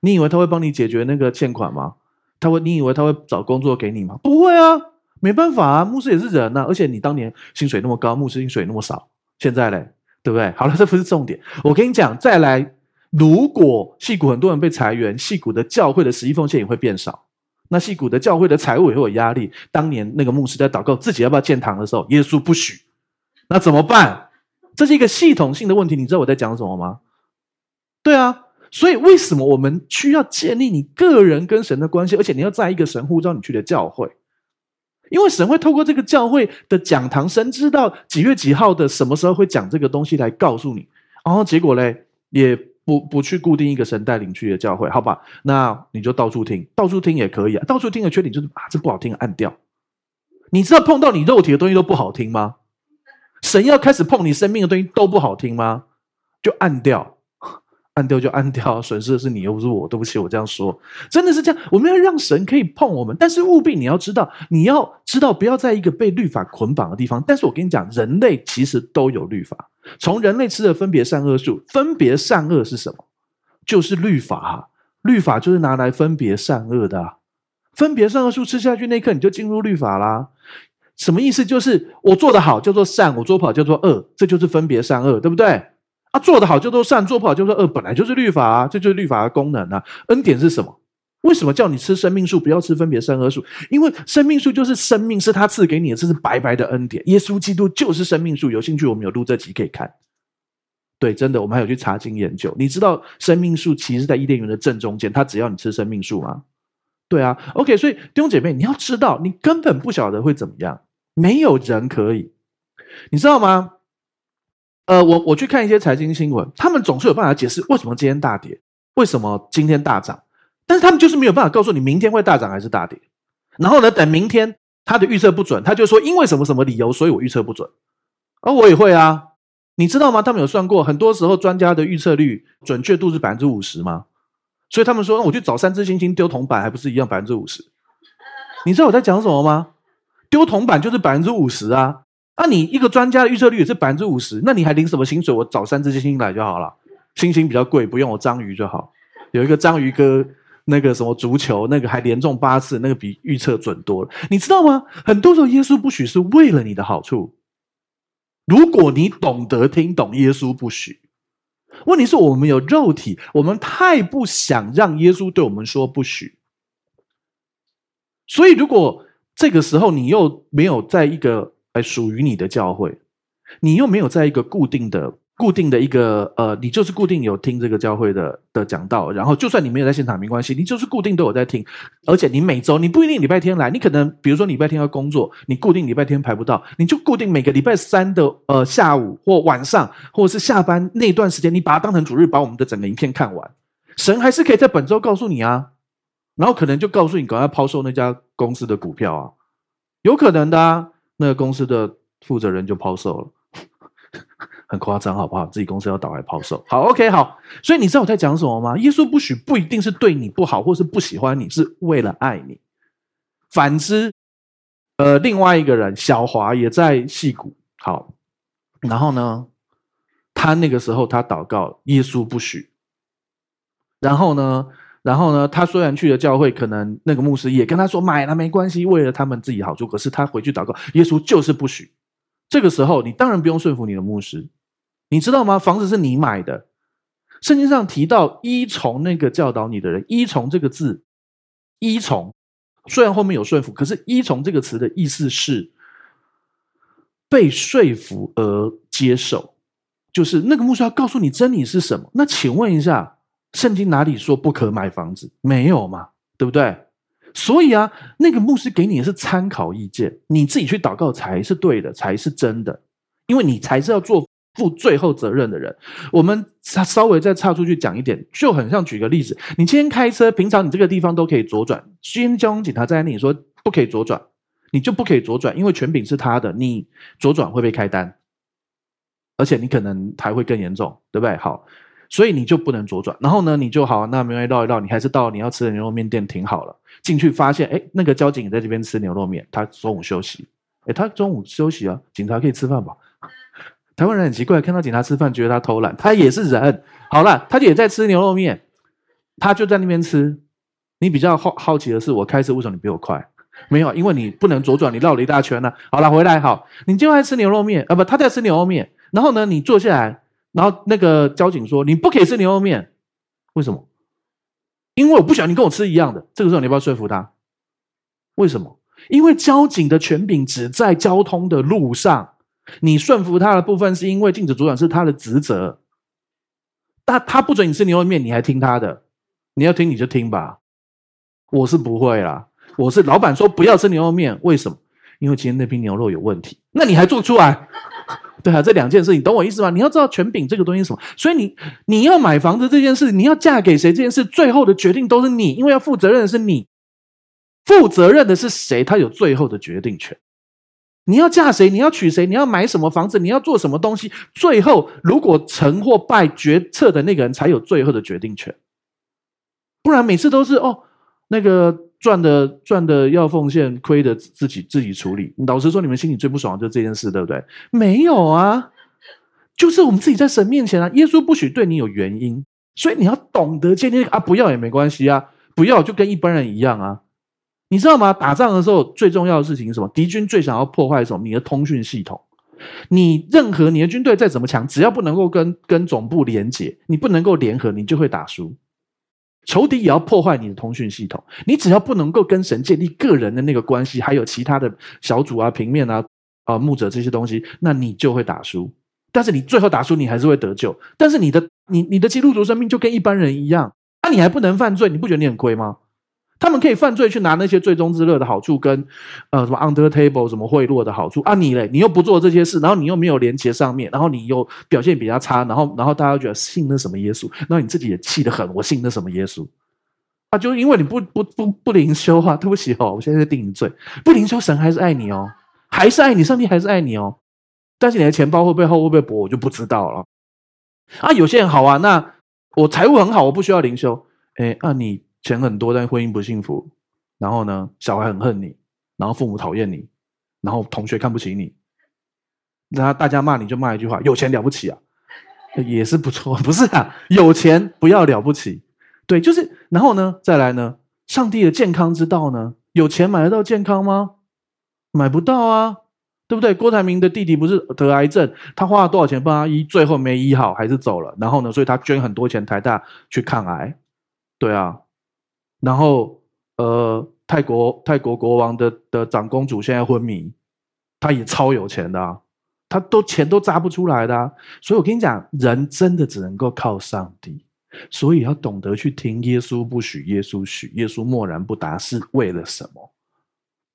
[0.00, 1.94] 你以为他会帮你解决那个欠款吗？
[2.42, 4.18] 他会，你以为他会找工作给你吗？
[4.22, 4.78] 不会啊，
[5.20, 9.88] 没办法啊，牧师也是人呐、啊，而且你当年薪水那么高，牧师薪水那么少，现在嘞，
[10.22, 10.50] 对不对？
[10.56, 12.74] 好了， 这不是重点，我跟你讲，再来。
[13.10, 17.26] 如果戏谷很多人被裁员，戏谷的教会的十一奉献也会变少，
[17.68, 19.52] 那戏谷的教会的财务也会有压力。
[19.70, 22.80] 当年那个牧师在祷告自己要不要建堂的时候，耶稣不许，
[23.50, 24.30] 那怎么办？
[24.74, 27.00] 这是一个系统性的问题，你知道我在讲什么吗？
[28.02, 34.10] 对啊，所以为什么我们需要建立你个人跟神的关系，而且你要在一个神呼召你去的教会，
[35.10, 40.88] 因为神会透过这个教会的讲堂，神知道几月几号的什么时候会讲这个东西来告诉你，
[41.24, 42.58] 然后结果嘞也。
[42.84, 45.22] 不不去固定一个神带领去的教会，好吧？
[45.44, 47.64] 那你就到处听，到处听也可以啊。
[47.64, 49.56] 到处听的缺点就是啊，这不好听，按掉。
[50.50, 52.56] 你知道碰到你肉体的东西都不好听吗？
[53.40, 55.84] 神要开始碰你生命的东西都不好听吗？
[56.42, 57.18] 就按掉。
[57.94, 59.86] 按掉就按掉，损失的是你，又不是我。
[59.86, 60.78] 对不起，我这样说，
[61.10, 61.62] 真的是这样。
[61.70, 67.22] 我们要让神可以碰我们，但是务必你要知道，你要知道，不要在一个被律法捆绑的地方。
[67.26, 69.68] 但是我跟你讲，人类其实都有律法。
[69.98, 73.04] 从人类吃的分别善恶树，分别善恶是什么？
[73.66, 74.70] 就是律法。
[75.02, 77.16] 律法就是拿来分别善恶的。
[77.74, 80.28] 分别善恶树吃下去那一刻，你就进入律法啦。
[80.96, 81.44] 什么意思？
[81.44, 85.71] 就是我做得好叫做善，我做不好叫做恶，这就是分别善恶，对不对？
[86.12, 89.82] 啊，做得好就都善，做不好就说恶，本来就是律法啊，这就是律法的功能啊。
[90.08, 90.78] 恩典是什么？
[91.22, 93.44] 为什么叫你吃生命树，不要吃分别善恶树？
[93.70, 97.02] 因为生命树就是生命，是他赐给你的，这是白白的恩典。
[97.06, 98.50] 耶稣基督就是生命树。
[98.50, 99.90] 有兴趣，我们有录这集可以看。
[100.98, 102.54] 对，真的，我们还有去查经研究。
[102.58, 106.42] 你知道生命树其实在伊甸园的正中间，他只要你吃生命树吗？
[107.08, 107.38] 对啊。
[107.54, 110.80] OK，所以弟兄姐妹，你要知道，你根本不晓得会怎么样，
[111.14, 112.32] 没有人可以，
[113.10, 113.74] 你知道吗？
[114.92, 118.60] 呃，我我去看一些财经新闻，他们总是有办法解释为什么今天大跌，
[118.96, 120.22] 为什么今天大涨，
[120.66, 123.00] 但是他们就是没有办法告诉你明天会大涨还是大跌。
[123.56, 127.66] 然后呢，等明天他的预测不准，他就说因为什么什么理由，所以我预测不准。
[128.42, 129.28] 而我也会啊，
[129.76, 130.20] 你知道吗？
[130.20, 134.04] 他们有算过，很多时候专家的预测率准确度是百分之五十吗？
[134.68, 137.64] 所以他们说，那我去找三只猩猩丢铜板，还不是一样百分之五十？
[138.66, 139.68] 你知道我在讲什么吗？
[140.28, 142.00] 丢铜板就是百分之五十啊。
[142.36, 145.34] 那你一个专家的预测率也是百分之五十，那你还领什么薪水？
[145.34, 146.74] 我找三只猩猩来就好了，
[147.14, 148.92] 猩猩比较贵，不用我章鱼就好。
[149.32, 150.26] 有一个章鱼哥，
[150.64, 154.10] 那个什么足球，那个还连中八次，那个比预测准多了。
[154.30, 154.84] 你知道吗？
[155.04, 157.36] 很多时候耶稣不许是为了你的好处。
[158.46, 161.00] 如果你懂得听懂耶稣不许，
[161.86, 166.38] 问题是我们有肉体，我们太不想让耶稣对我们说不许。
[168.26, 172.98] 所以如果这个时候你又没有在一个来属于你的教会，
[173.60, 181.64] 你又没有在一个固定的、固定的一个呃，你就是固定有听这个教会的的讲道，然后就算你没有在现场没关系，你就是固定都有在听，
[182.06, 193.50] 而且你每周你不一定礼拜天来，你可能比如说礼拜天要工作，你固定礼拜天排不到，你就固定每个礼拜三的呃下午或晚上，或者是下班那段时间，你把它当成主日，把我们的整个影片看完，
[193.96, 195.70] 神还是可以在本周告诉你啊，
[196.36, 199.30] 然后可能就告诉你赶快抛售那家公司的股票啊，
[200.02, 200.90] 有可能的啊。
[201.22, 203.30] 那个公司的负责人就抛售了，
[204.66, 205.46] 很夸张，好不好？
[205.46, 207.38] 自己公司要倒还抛售，好，OK，好。
[207.62, 208.76] 所以你知道我在讲什么吗？
[208.78, 212.60] 耶稣不许不一定是对你不好，或是不喜欢你，是为了爱你。
[213.48, 214.12] 反之，
[214.96, 218.12] 呃，另外一个人小华也在戏谷，好，
[218.80, 219.46] 然后呢，
[220.34, 222.70] 他那个时候他祷告，耶稣不许，
[224.00, 224.66] 然后呢？
[225.02, 229.84] 然后呢，他虽然去了教会，可能那个牧师也跟他说买了没关系，为了他们自己好处。
[229.84, 231.90] 可是他回去祷告，耶稣就是不许。
[232.48, 234.46] 这个时候，你当然不用顺服你的牧师，
[235.08, 235.58] 你知道吗？
[235.58, 236.66] 房子是你买的，
[237.40, 241.02] 圣经上提到依从那个教导你的人，依从这个字，
[241.80, 242.32] 依从
[242.86, 245.72] 虽然后面有顺服，可是依从这个词的意思是
[247.28, 249.54] 被说服而接受，
[250.12, 252.08] 就是那个牧师要告诉你真理是什么。
[252.14, 253.16] 那请问一下。
[253.52, 255.30] 圣经哪里说不可买房子？
[255.40, 256.76] 没有嘛，对不对？
[257.34, 262.82] 所以啊，那个牧师给你的是参考意见，你自己去祷告才是对的，才是真的，
[263.26, 265.74] 因为你才是要做负最后责任的人。
[266.12, 273.34] 我们稍微再岔出去讲一点，就很像举个例子，你今天开车，平常你这个地方都可以左转，今天交通警察在那里说
[273.64, 274.20] 不可以左转，
[274.70, 276.86] 你就不可以左转，因为权柄是他的，你
[277.18, 278.14] 左转会被开单，
[279.38, 281.36] 而且你可能还会更严重，对不对？
[281.36, 281.66] 好。
[282.12, 283.16] 所以你就不能左转。
[283.20, 290.46] 然后呢，你就好，那没关系，绕一绕，你还是到你要吃的牛肉面店停好了，进去发现，哎，那个交警也在这边吃牛肉面，他中午休息。
[290.84, 292.92] 哎，他中午休息啊，警察可以吃饭吧？
[293.96, 296.82] 台湾人很奇怪，看到警察吃饭，觉得他偷懒，他也是人。
[297.10, 298.60] 好了，他也在吃牛肉面，
[299.38, 300.38] 他就在那边吃。
[300.98, 303.26] 你比较好好奇的是，我开车为什么你比我快？
[303.68, 307.94] 没有，因为你不能左转，你绕了一大圈呢、好了，回来好，你就爱吃牛肉面啊？
[307.94, 308.90] 不，他在吃牛肉面。
[309.12, 310.21] 然后呢，你坐下来，
[310.52, 312.92] 然后那个交警说你不可以吃牛肉面，
[313.54, 313.88] 为什么？
[314.94, 316.26] 因为我不喜欢你跟我吃一样的。
[316.34, 317.32] 这个时候你要不要说服他？
[318.34, 318.78] 为什么？
[319.08, 322.34] 因为交警的权柄只在交通的路上，
[322.80, 325.80] 你顺服他的部分是因为禁止左转是他的职责。
[327.04, 329.02] 但他不准你吃牛肉面，你还听他的？
[329.54, 330.60] 你要听你就听吧，
[331.50, 332.48] 我是不会啦。
[332.78, 334.78] 我是老板说不要吃牛肉面，为什么？
[335.18, 336.58] 因为今天那批牛肉有问题。
[336.70, 337.68] 那你还做出来？
[338.42, 339.70] 对啊，这两件事，你懂我意思吗？
[339.70, 341.00] 你要知道权柄这个东西是什么。
[341.16, 341.54] 所以你
[341.86, 346.66] 你要买房子这件事，你要嫁给谁这件事，最后的决定都是你，因为要负责任的是你。
[347.64, 348.82] 负责任的是谁？
[348.82, 350.16] 他有最后的决定权。
[351.04, 351.70] 你要嫁谁？
[351.70, 352.26] 你要娶谁？
[352.26, 353.18] 你要买什么房子？
[353.18, 354.10] 你要做什么东西？
[354.34, 358.54] 最后如果成或败决策的那个人才有最后的决定权。
[359.82, 360.84] 不然每次都是哦，
[361.28, 361.78] 那个。
[362.02, 365.32] 赚的赚的要奉献，亏的自己自己处理。
[365.46, 367.42] 老实说，你们心里最不爽的就是这件事，对不对？
[367.70, 368.70] 没有啊，
[369.56, 370.90] 就是我们自己在神面前啊。
[370.94, 377.02] 耶稣不许对你有原因，所以你要懂得今天啊，不要也没关系啊，不要就跟一般人一样啊。
[377.68, 378.12] 你知道吗？
[378.12, 379.88] 打仗的时候最重要的事情是什么？
[379.94, 381.22] 敌军最想要破坏什么？
[381.24, 382.20] 你的通讯系统。
[382.88, 388.52] 你任何你的军队再怎么强，只要不能够跟跟总部连接，你不能够联合，你就会打输。
[389.44, 395.96] 仇敌也要破坏你的通讯系统，你只要不能够跟神建立个人的那个关系，还有其他的小组啊、平面啊、
[396.44, 398.72] 啊、呃、牧者这些东西，那你就会打输。
[399.10, 400.74] 但是你最后打输，你还是会得救。
[400.96, 405.76] 但是你的你你的基督徒生命就跟一般人一样，那、啊、你还不能犯罪，你不觉得你很亏吗？
[406.42, 408.84] 他们可以犯罪去拿那些罪中之乐的好处，跟
[409.30, 419.46] 呃什么 under table 什么贿赂的好处啊，你嘞，你又不做这些事，然后你又没有连接上面，然后你又表现比较差，然后然后大家觉得信那什么耶稣，那你自己也气得很，我信那什么耶稣
[420.30, 420.38] 啊？
[420.38, 423.72] 就因为你不不不不灵修啊，对不起哦，我现在在定你罪，
[424.04, 425.30] 不灵修，神还是爱你哦，
[425.70, 427.18] 还是爱你，上帝还是爱你哦，
[427.78, 430.04] 但是你的钱包会不会厚会不会薄，我就不知道了
[431.02, 431.12] 啊。
[431.12, 432.14] 有些人好啊，那
[432.56, 435.02] 我财务很好，我不需要灵修，哎，那、啊、你。
[435.22, 436.70] 钱很多，但婚姻不幸福。
[437.18, 438.56] 然后呢，小孩很恨你，
[438.96, 439.88] 然后父母讨厌你，
[440.40, 441.54] 然后同学看不起你。
[442.68, 444.78] 那大家骂你就骂一句话：有钱了不起啊，
[445.66, 446.36] 也是不错。
[446.42, 448.62] 不是啊，有钱不要了不起。
[449.06, 449.56] 对，就是。
[449.68, 452.54] 然后呢，再来呢，上帝的健康之道呢？
[452.72, 454.16] 有钱买得到健康吗？
[454.90, 455.76] 买不到啊，
[456.26, 456.52] 对不对？
[456.54, 461.14] 郭台铭的弟弟不是得癌症，他花了多少钱帮他医，最后没医好，还是走了。
[461.20, 463.78] 然后呢，所以他捐很多钱台大去抗癌。
[464.38, 464.80] 对啊。
[465.62, 466.20] 然后，
[466.56, 470.32] 呃，泰国泰国国王的的长公主现在昏迷，
[470.98, 472.20] 她也超有钱的啊，
[472.68, 474.32] 他都钱都砸不出来的啊。
[474.60, 477.44] 所以我跟你讲，人真的只能够靠上帝，
[477.90, 482.92] 所以要懂得去听耶稣不许，耶稣许，耶稣默然不答是为了什么？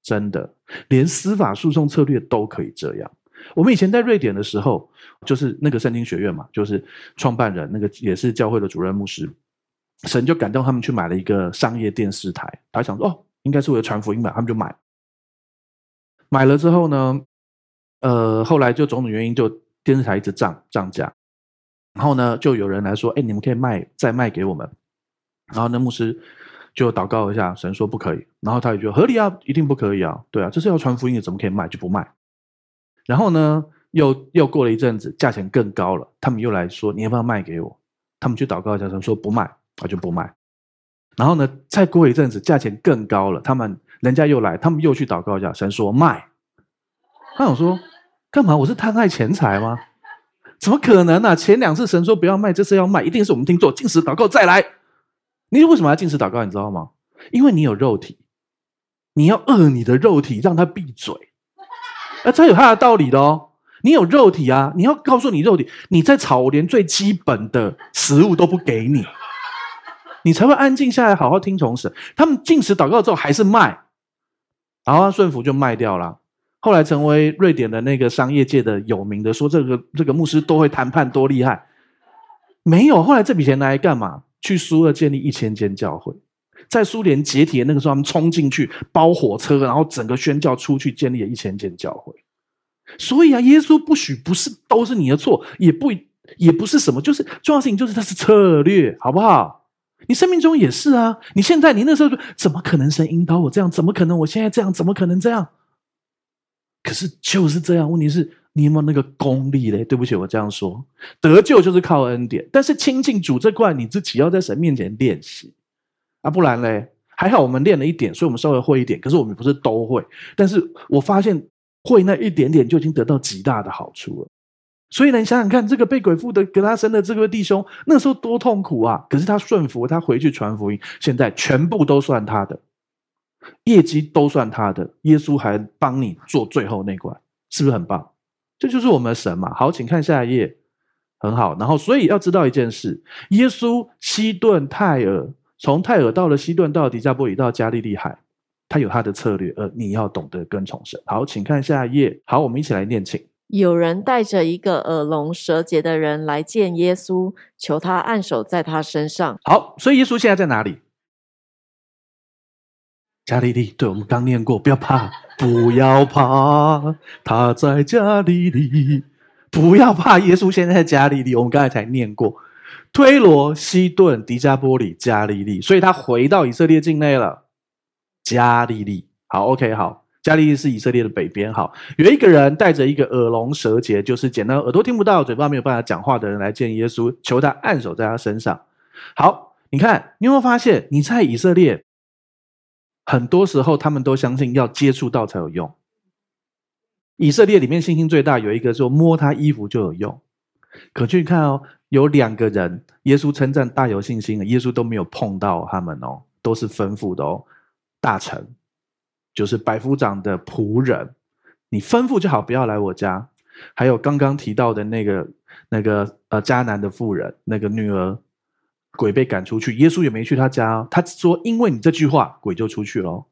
[0.04, 0.54] 真的，
[0.90, 3.10] 连司法诉讼策略都可以这样。
[3.56, 4.90] 我们以前在瑞典的时候，
[5.26, 6.84] 就是那个圣经学院嘛，就是
[7.16, 9.30] 创办人那个也是教会的主任牧师。
[10.04, 14.76] 神就感动他们去买了一个商业电视台，他想说哦，应该是为了传福音吧，他们就买。
[16.30, 17.22] 买了之后呢，
[18.02, 19.50] 呃，后来就种种原因，就
[19.84, 21.12] 电视台一直涨涨价，
[21.94, 24.70] 然后呢，就有人来说，哎，你们可以卖再卖给我们。
[25.54, 26.20] 然后呢牧师
[26.76, 32.08] 就祷告一下，神说不可以，然后他也觉得合理啊，一定不可以啊，对啊，这是要传福音的，怎么可以卖就不卖？
[33.06, 37.80] 然后呢，又又过了一阵子，价钱更高了，他们又来说，你要不要卖给我？
[38.20, 39.50] 他们去祷告一下，神说不卖。
[39.78, 40.34] 他就不卖，
[41.16, 46.26] 然后呢，再过一阵子，价钱更高了，他们人家又来，他们又去祷告一下，神说卖。
[47.38, 47.80] 他想说，
[48.32, 48.58] 干嘛？
[48.58, 49.78] 我是贪爱钱财吗？
[50.60, 51.36] 怎么可能呢、啊？
[51.36, 54.66] 前两次神说不要卖，这次要卖，一定是我们听错，禁食祷告再来。
[55.50, 56.44] 你为什么要禁食祷告？
[56.44, 56.90] 你知道吗？
[57.32, 58.18] 因为你有肉体，
[59.14, 61.14] 你要饿你的肉体，让他闭嘴。
[62.24, 63.50] 啊，这有他的道理的哦。
[63.84, 69.06] 你有肉体啊，你要告诉你肉体，你在吵，我连最基本的食物都不给你。
[70.28, 71.90] 你才会安静下来，好好听从神。
[72.18, 73.80] 他们禁食祷告之后还是卖，
[74.84, 76.20] 然后他顺服就卖掉了。
[76.60, 81.66] 后来成为瑞典的那个商业界的有名的，说这个这个牧师多会谈判，多厉害。
[82.64, 84.24] 没有，后来这笔钱拿来干嘛？
[84.42, 86.14] 去苏俄建立一千间教会，
[86.68, 92.14] 在苏联解体的那个时候，他们冲进去包火车，然后整个宣教出去，建立了一千间教会。
[92.98, 95.92] 所以啊，耶稣不许不是都是你的错，也不
[96.38, 99.67] 也不是什么，就是重要事情就是它是策略，好不好？
[100.08, 103.70] 你生命中也是啊，你现在你那时候怎么可能神引导我这样？
[103.70, 104.74] 怎么可能我现在这样？
[104.74, 105.48] 怎么可能这样？
[106.84, 109.84] 可是就是这样，问题是你有没有那个功力嘞？
[109.84, 110.86] 对不起，我这样说，
[111.20, 115.54] 得救就是靠恩典，但是亲近主这块，你自己要在神面前练习
[116.22, 120.06] 啊，不然嘞，还好我们练了一点，所以我们稍微会一点，可是我们不是都会。
[120.36, 121.46] 但是我发现
[121.84, 124.28] 会那一点点就已经得到极大的好处了。
[124.90, 129.06] 所以呢，你想想看，这个被鬼附的格拉森的这个弟兄，那时候多痛苦啊！
[129.10, 132.58] 可是他顺服，他回去传福音，现在全部都算他的，
[133.66, 134.90] 业绩都算他的。
[135.02, 137.16] 耶稣还帮你做最后那关，
[137.50, 138.12] 是不是很棒？
[138.58, 139.54] 这就是我们的神嘛！
[139.54, 140.56] 好，请看下一页，
[141.20, 141.58] 很好。
[141.60, 148.18] 然后，所以要知道一件事：耶稣西顿泰尔，从泰尔到了西顿，到了底加波里，到加利利海，
[148.70, 150.98] 他有他的策略，而你要懂得跟从神。
[151.06, 152.22] 好，请看下一页。
[152.26, 153.22] 好，我们一起来念，请。
[153.48, 159.40] 有人带着一个耳聋舌结的人来见耶稣，求他按手在他身上。
[159.44, 160.80] 好，所以耶稣现在在哪里？
[163.26, 163.68] 加利利。
[163.78, 169.04] 对，我们刚念过，不要怕，不要怕，他在加利利，
[169.50, 170.20] 不要怕。
[170.20, 172.36] 耶稣现在在加利利，我们刚才才念过，
[172.92, 177.46] 推罗、西顿、迪加波里、加利利，所以他回到以色列境内了。
[178.24, 180.07] 加利利，好，OK，好。
[180.28, 188.60] 加利利是以色列的北边，好，有一个人带着一个耳聋舌结，就是简单耳朵听不到、嘴巴没有办法讲话的人来见耶稣，求他按手在他身上。
[189.16, 191.86] 好，你看，你有没有发现你在以色列，
[193.06, 195.74] 很多时候他们都相信要接触到才有用。
[197.16, 200.20] 以色列里面信心最大有一个说摸他衣服就有用，
[200.92, 207.46] 可去看哦，有两个人，耶稣称赞大有信心，耶稣都没有碰到他们哦，都是吩咐的哦，
[208.02, 208.46] 大臣。
[209.38, 211.14] 就是百夫长的仆人，
[211.70, 213.30] 你吩咐就好，不要来我家。
[213.76, 215.28] 还有刚刚提到的那个
[215.70, 218.18] 那个呃迦南的妇人，那个女儿
[218.94, 220.88] 鬼被赶出去，耶稣也没去他家。
[220.90, 223.26] 他说：“因为你这句话，鬼就出去了。”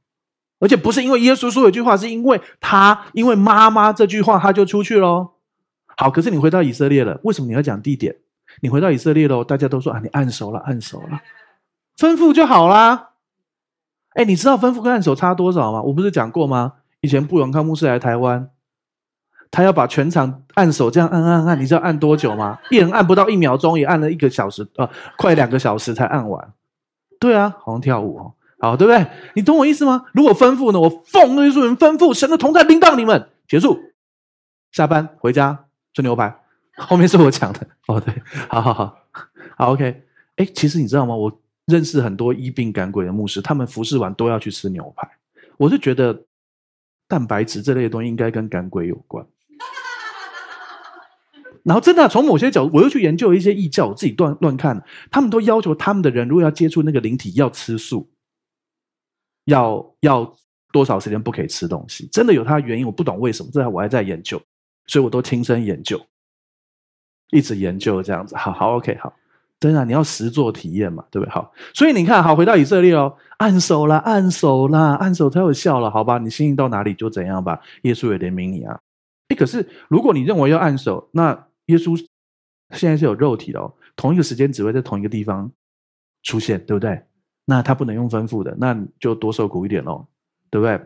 [0.62, 5.32] 而且不是因为耶稣说一句话，是因为他因为妈妈这句话，他就出去了。
[5.98, 8.16] 好，可是你回到以色列了，为什么你要讲地点？
[8.62, 11.20] 你回到以色列了，大家都说啊，你按手了，按手了，
[11.98, 13.15] 吩咐就好啦。
[14.16, 15.82] 哎，你知道吩咐跟按手差多少吗？
[15.82, 16.74] 我不是讲过吗？
[17.02, 18.50] 以前布永康牧师来台湾，
[19.52, 22.58] 他要把全场按手这样按按按，你知道按多久吗？
[22.72, 26.54] 一人按不到一秒钟，也按了一个小时，呃，快两个小时才按完。
[27.20, 29.06] 对啊，好像跳舞哦，好，对不对？
[29.36, 30.06] 你懂我意思吗？
[30.14, 33.78] 如果吩咐呢，我奉耶稣人吩咐，神的同在临到你们，结束，
[34.72, 36.36] 下班回家吃牛排。
[36.78, 38.14] 后面是我讲的哦，对，
[38.48, 38.98] 好好好，
[39.58, 40.04] 好 OK。
[40.38, 41.14] 哎，其实你知道吗？
[41.16, 41.32] 我。
[41.66, 45.10] 认识很多医病赶鬼的牧师，他们服侍完都要去吃牛排。
[45.58, 46.26] 我是觉得
[47.08, 49.26] 蛋白质这类的东西应该跟赶鬼有关。
[51.64, 58.12] 然后真的从某些角度，我又去研究一些异教，我自己乱乱看，他们都要求他们的人如果要接触那个灵体，要吃素，
[59.46, 60.36] 要要
[60.72, 62.08] 多少时间不可以吃东西。
[62.12, 64.40] 真的有它的原因，我不懂为什么，这我还在研究，
[64.86, 66.00] 所以我都亲身研究，
[67.32, 68.36] 一直研究这样子。
[68.36, 69.12] 好好，OK，好。
[69.60, 71.32] 真的，你要实做体验嘛，对不对？
[71.32, 76.18] 好，所以你看，好，回到以色列哦，按手啦，按手啦，按手才有效了，好吧？
[76.18, 77.60] 你信心到哪里就怎样吧。
[77.84, 78.80] 耶稣也怜悯你啊。
[79.30, 81.98] 诶，可是如果你认为要按手，那耶稣
[82.72, 85.50] 现在是有肉体的哦，同一个时间只会在同一个地方
[86.24, 87.02] 出现，对不对？
[87.46, 90.06] 那他不能用吩咐的，那你就多受苦一点喽，
[90.52, 90.80] 对不对？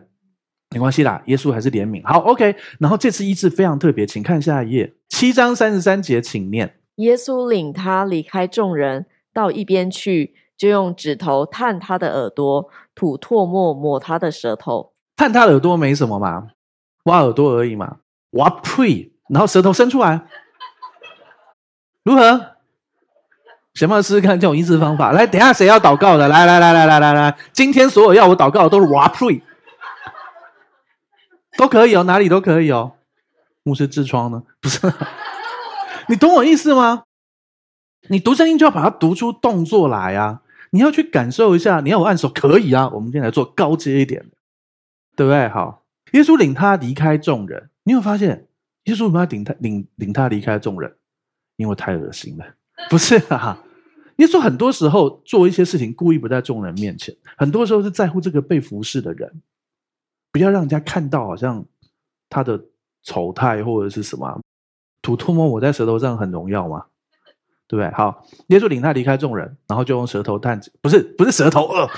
[0.72, 2.06] 没关系啦，耶稣还是怜悯。
[2.06, 2.54] 好，OK。
[2.78, 6.79] 然后这次医治非常特别，请看下一页，七章三十三节，请念。
[7.00, 14.92] 耶稣领他离开众人，到一边去，就用指头探他的耳朵，吐唾沫抹他的舌头。
[15.16, 16.48] 探他的耳朵没什么嘛，
[17.04, 17.96] 挖耳朵而已嘛，
[18.32, 20.26] 挖呸，然后舌头伸出来，
[22.02, 22.56] 如何？
[23.74, 25.12] 想不想试试看这种医治方法？
[25.12, 26.28] 来，等下谁要祷告的？
[26.28, 29.42] 来来来来来来来，今天所有要我祷告的都是挖呸，
[31.56, 32.92] 都可以哦，哪里都可以哦。
[33.62, 34.42] 牧师痔疮呢？
[34.60, 34.92] 不是。
[36.10, 37.04] 你懂我意思吗？
[38.08, 40.42] 你读圣经就要把它读出动作来啊！
[40.70, 42.88] 你要去感受一下，你要我按手可以啊。
[42.88, 44.36] 我们今天来做高阶一点的，
[45.14, 45.48] 对不对？
[45.50, 48.48] 好，耶稣领他离开众人，你有发现
[48.86, 50.96] 耶稣为什么要领他领领他离开众人？
[51.54, 52.44] 因为太恶心了，
[52.90, 53.62] 不是啊？
[54.16, 59.40] 耶稣很多时候做一些事情，故意不在众人面前，很多时候是在乎这个被服侍的人，
[60.32, 61.64] 不要让人家看到好像
[62.28, 62.60] 他的
[63.04, 64.40] 丑态或者是什么。
[65.16, 66.84] 吐唾沫抹在舌头上很荣耀吗？
[67.66, 67.90] 对不对？
[67.96, 71.88] 好，耶稣领他离开众人，然后就用舌头探，不是不是舌头，呃，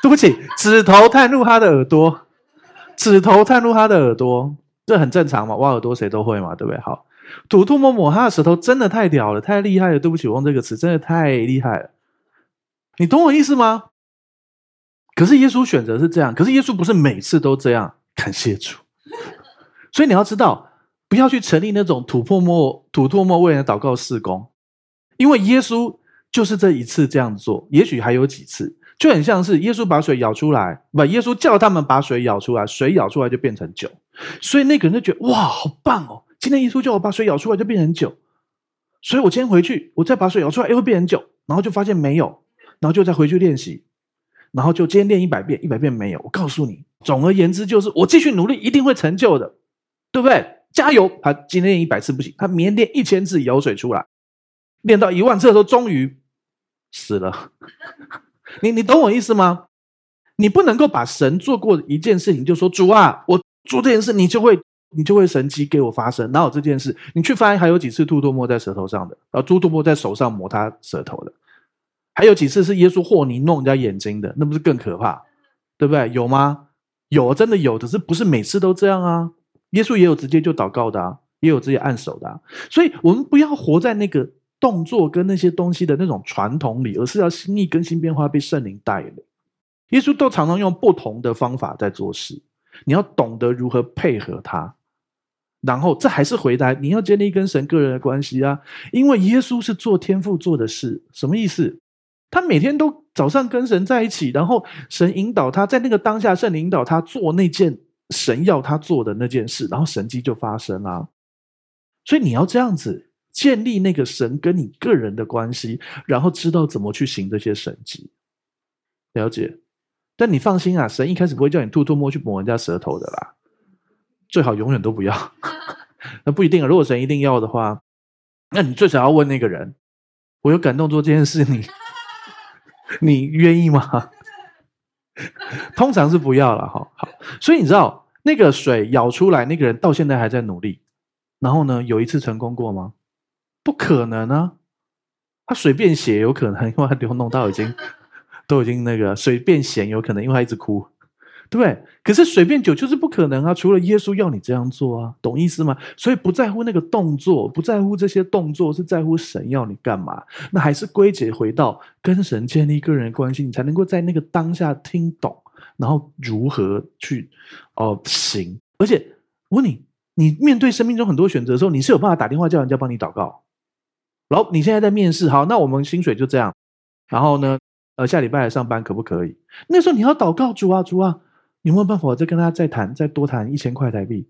[0.00, 2.20] 对不起， 指头探入他的耳朵，
[2.96, 4.56] 指头探入他的耳朵，
[4.86, 6.80] 这很正常嘛，挖耳朵谁都会嘛，对不对？
[6.80, 7.06] 好，
[7.48, 9.98] 吐唾沫抹他的舌头，真的太屌了，太厉害了。
[9.98, 11.90] 对不起，我用这个词，真的太厉害了。
[12.98, 13.84] 你懂我意思吗？
[15.16, 17.94] 可是耶稣选择是这样，可是耶稣不是每次都这样。
[18.14, 18.76] 感谢主。
[19.92, 20.65] 所以你要知道，
[21.08, 24.48] 不要去成立那种吐唾沫、吐唾沫为人祷告事工，
[25.16, 25.98] 因为耶稣
[26.30, 33.88] 就是这一次这样做，也许还有几次，就很像是耶稣把水舀出来，不，耶稣叫他们把水舀出来，水舀出来就变成酒，
[34.40, 36.24] 所以那个人就觉得哇，好棒哦！
[36.38, 38.16] 今天耶稣叫我把水舀出来就变成酒，
[39.02, 42.42] 所以我今天回去，我再把水舀出来，又会变成酒，然后就发现没有。
[42.78, 43.84] 然后就再回去练习，
[44.52, 46.20] 然后就今天练一百遍，一百遍没有。
[46.22, 49.54] 我告诉你，总而言之就是我继续努力，一定会成就的，
[50.12, 50.46] 对不对？
[50.76, 51.10] 加油！
[51.22, 54.06] 他今天练一百次不行，他明天练一千次舀水出来，
[54.82, 56.18] 练到一万次的时候，终于
[56.92, 57.50] 死了。
[58.60, 59.68] 你你懂我意思吗？
[60.36, 64.60] 你不能够把神做过一件事情就说主啊，我做这件事，你就会
[64.90, 66.30] 你就会神迹给我发生。
[66.30, 66.94] 哪有这件事？
[67.14, 71.32] 你去翻还有几次吐唾沫在舌头上的，然后吐唾沫在手上磨他舌头的。
[72.14, 75.22] 还有几次是耶稣和泥弄人家眼睛的，那不是更可怕，
[75.78, 76.10] 对不对？
[76.12, 76.68] 有吗？
[77.08, 79.30] 有，真的有，可是不是每次都这样啊。
[79.76, 82.40] 耶稣也有直接就祷告的啊，也有直接按手的啊。
[82.70, 89.14] 所以，我们不要活在那个动作跟那些东西的那种传统里，而是要心意更新变化，被圣灵带领。
[89.90, 92.42] 耶稣都常常用不同的方法在做事，
[92.86, 94.74] 你要懂得如何配合他。
[95.60, 98.60] 然后，这还是回答你要建立跟神个人的关系啊，
[98.92, 101.80] 因为耶稣是做天父做的事，什么意思？
[102.30, 107.78] 他每天都早上跟神在一起，然后神引导他在那个当下，圣灵引导他做那件
[108.10, 111.08] 神要他做的那件事，然后神迹就发生了。
[112.04, 118.10] 所以你要这样子建立那个神跟你个人的关系，然后知道怎么去行这些神迹。
[119.12, 119.58] 了解？
[120.16, 123.34] 但你放心啊，神一开始不会叫你吐唾沫去抹人家舌头的啦，
[124.28, 125.32] 最好永远都不要。
[126.24, 127.82] 那不一定啊，如果神一定要的话，
[128.50, 129.74] 那你最少要问那个人：
[130.42, 131.64] 我有感动做这件事，你。
[133.02, 134.10] 你愿意吗？
[135.76, 136.88] 通常是不要了哈。
[136.94, 137.08] 好，
[137.40, 140.80] 所以你知道那个水舀出来，那个人到现在还在努力。
[141.38, 142.94] 然后呢，有一次成功过吗？
[143.62, 144.52] 不可能啊！
[145.46, 147.74] 他水变咸有可能，因为他流弄到已经
[148.48, 150.88] 都已经那个水变咸有可能，因为他一直哭。
[151.48, 151.82] 对？
[152.02, 153.54] 可是随便酒就是不可能啊！
[153.54, 155.76] 除了耶稣要你这样做啊，懂意思吗？
[155.96, 160.22] 所以不在乎那个动作，不在乎这些动作，是在乎神要你干嘛。
[160.50, 165.36] 那还是归结回到跟神建立个人关系，你才能够在那个当下听懂，
[165.76, 167.30] 然后如何去
[167.74, 168.58] 哦、行。
[168.78, 169.06] 而且
[169.48, 169.84] 我问你，
[170.14, 173.42] 你面对生命中很多选择的时候，你是有办法打电话叫人家帮你祷告？
[174.28, 176.52] 然后你现在在面试，好，那我们薪水就这样。
[177.08, 177.58] 然后呢，
[177.96, 179.36] 呃，下礼拜来上班可不可以？
[179.68, 181.20] 那时候你要祷告主啊，主啊。
[181.66, 182.06] 有没有办法？
[182.06, 184.24] 我再跟他再谈，再多谈一千块台币，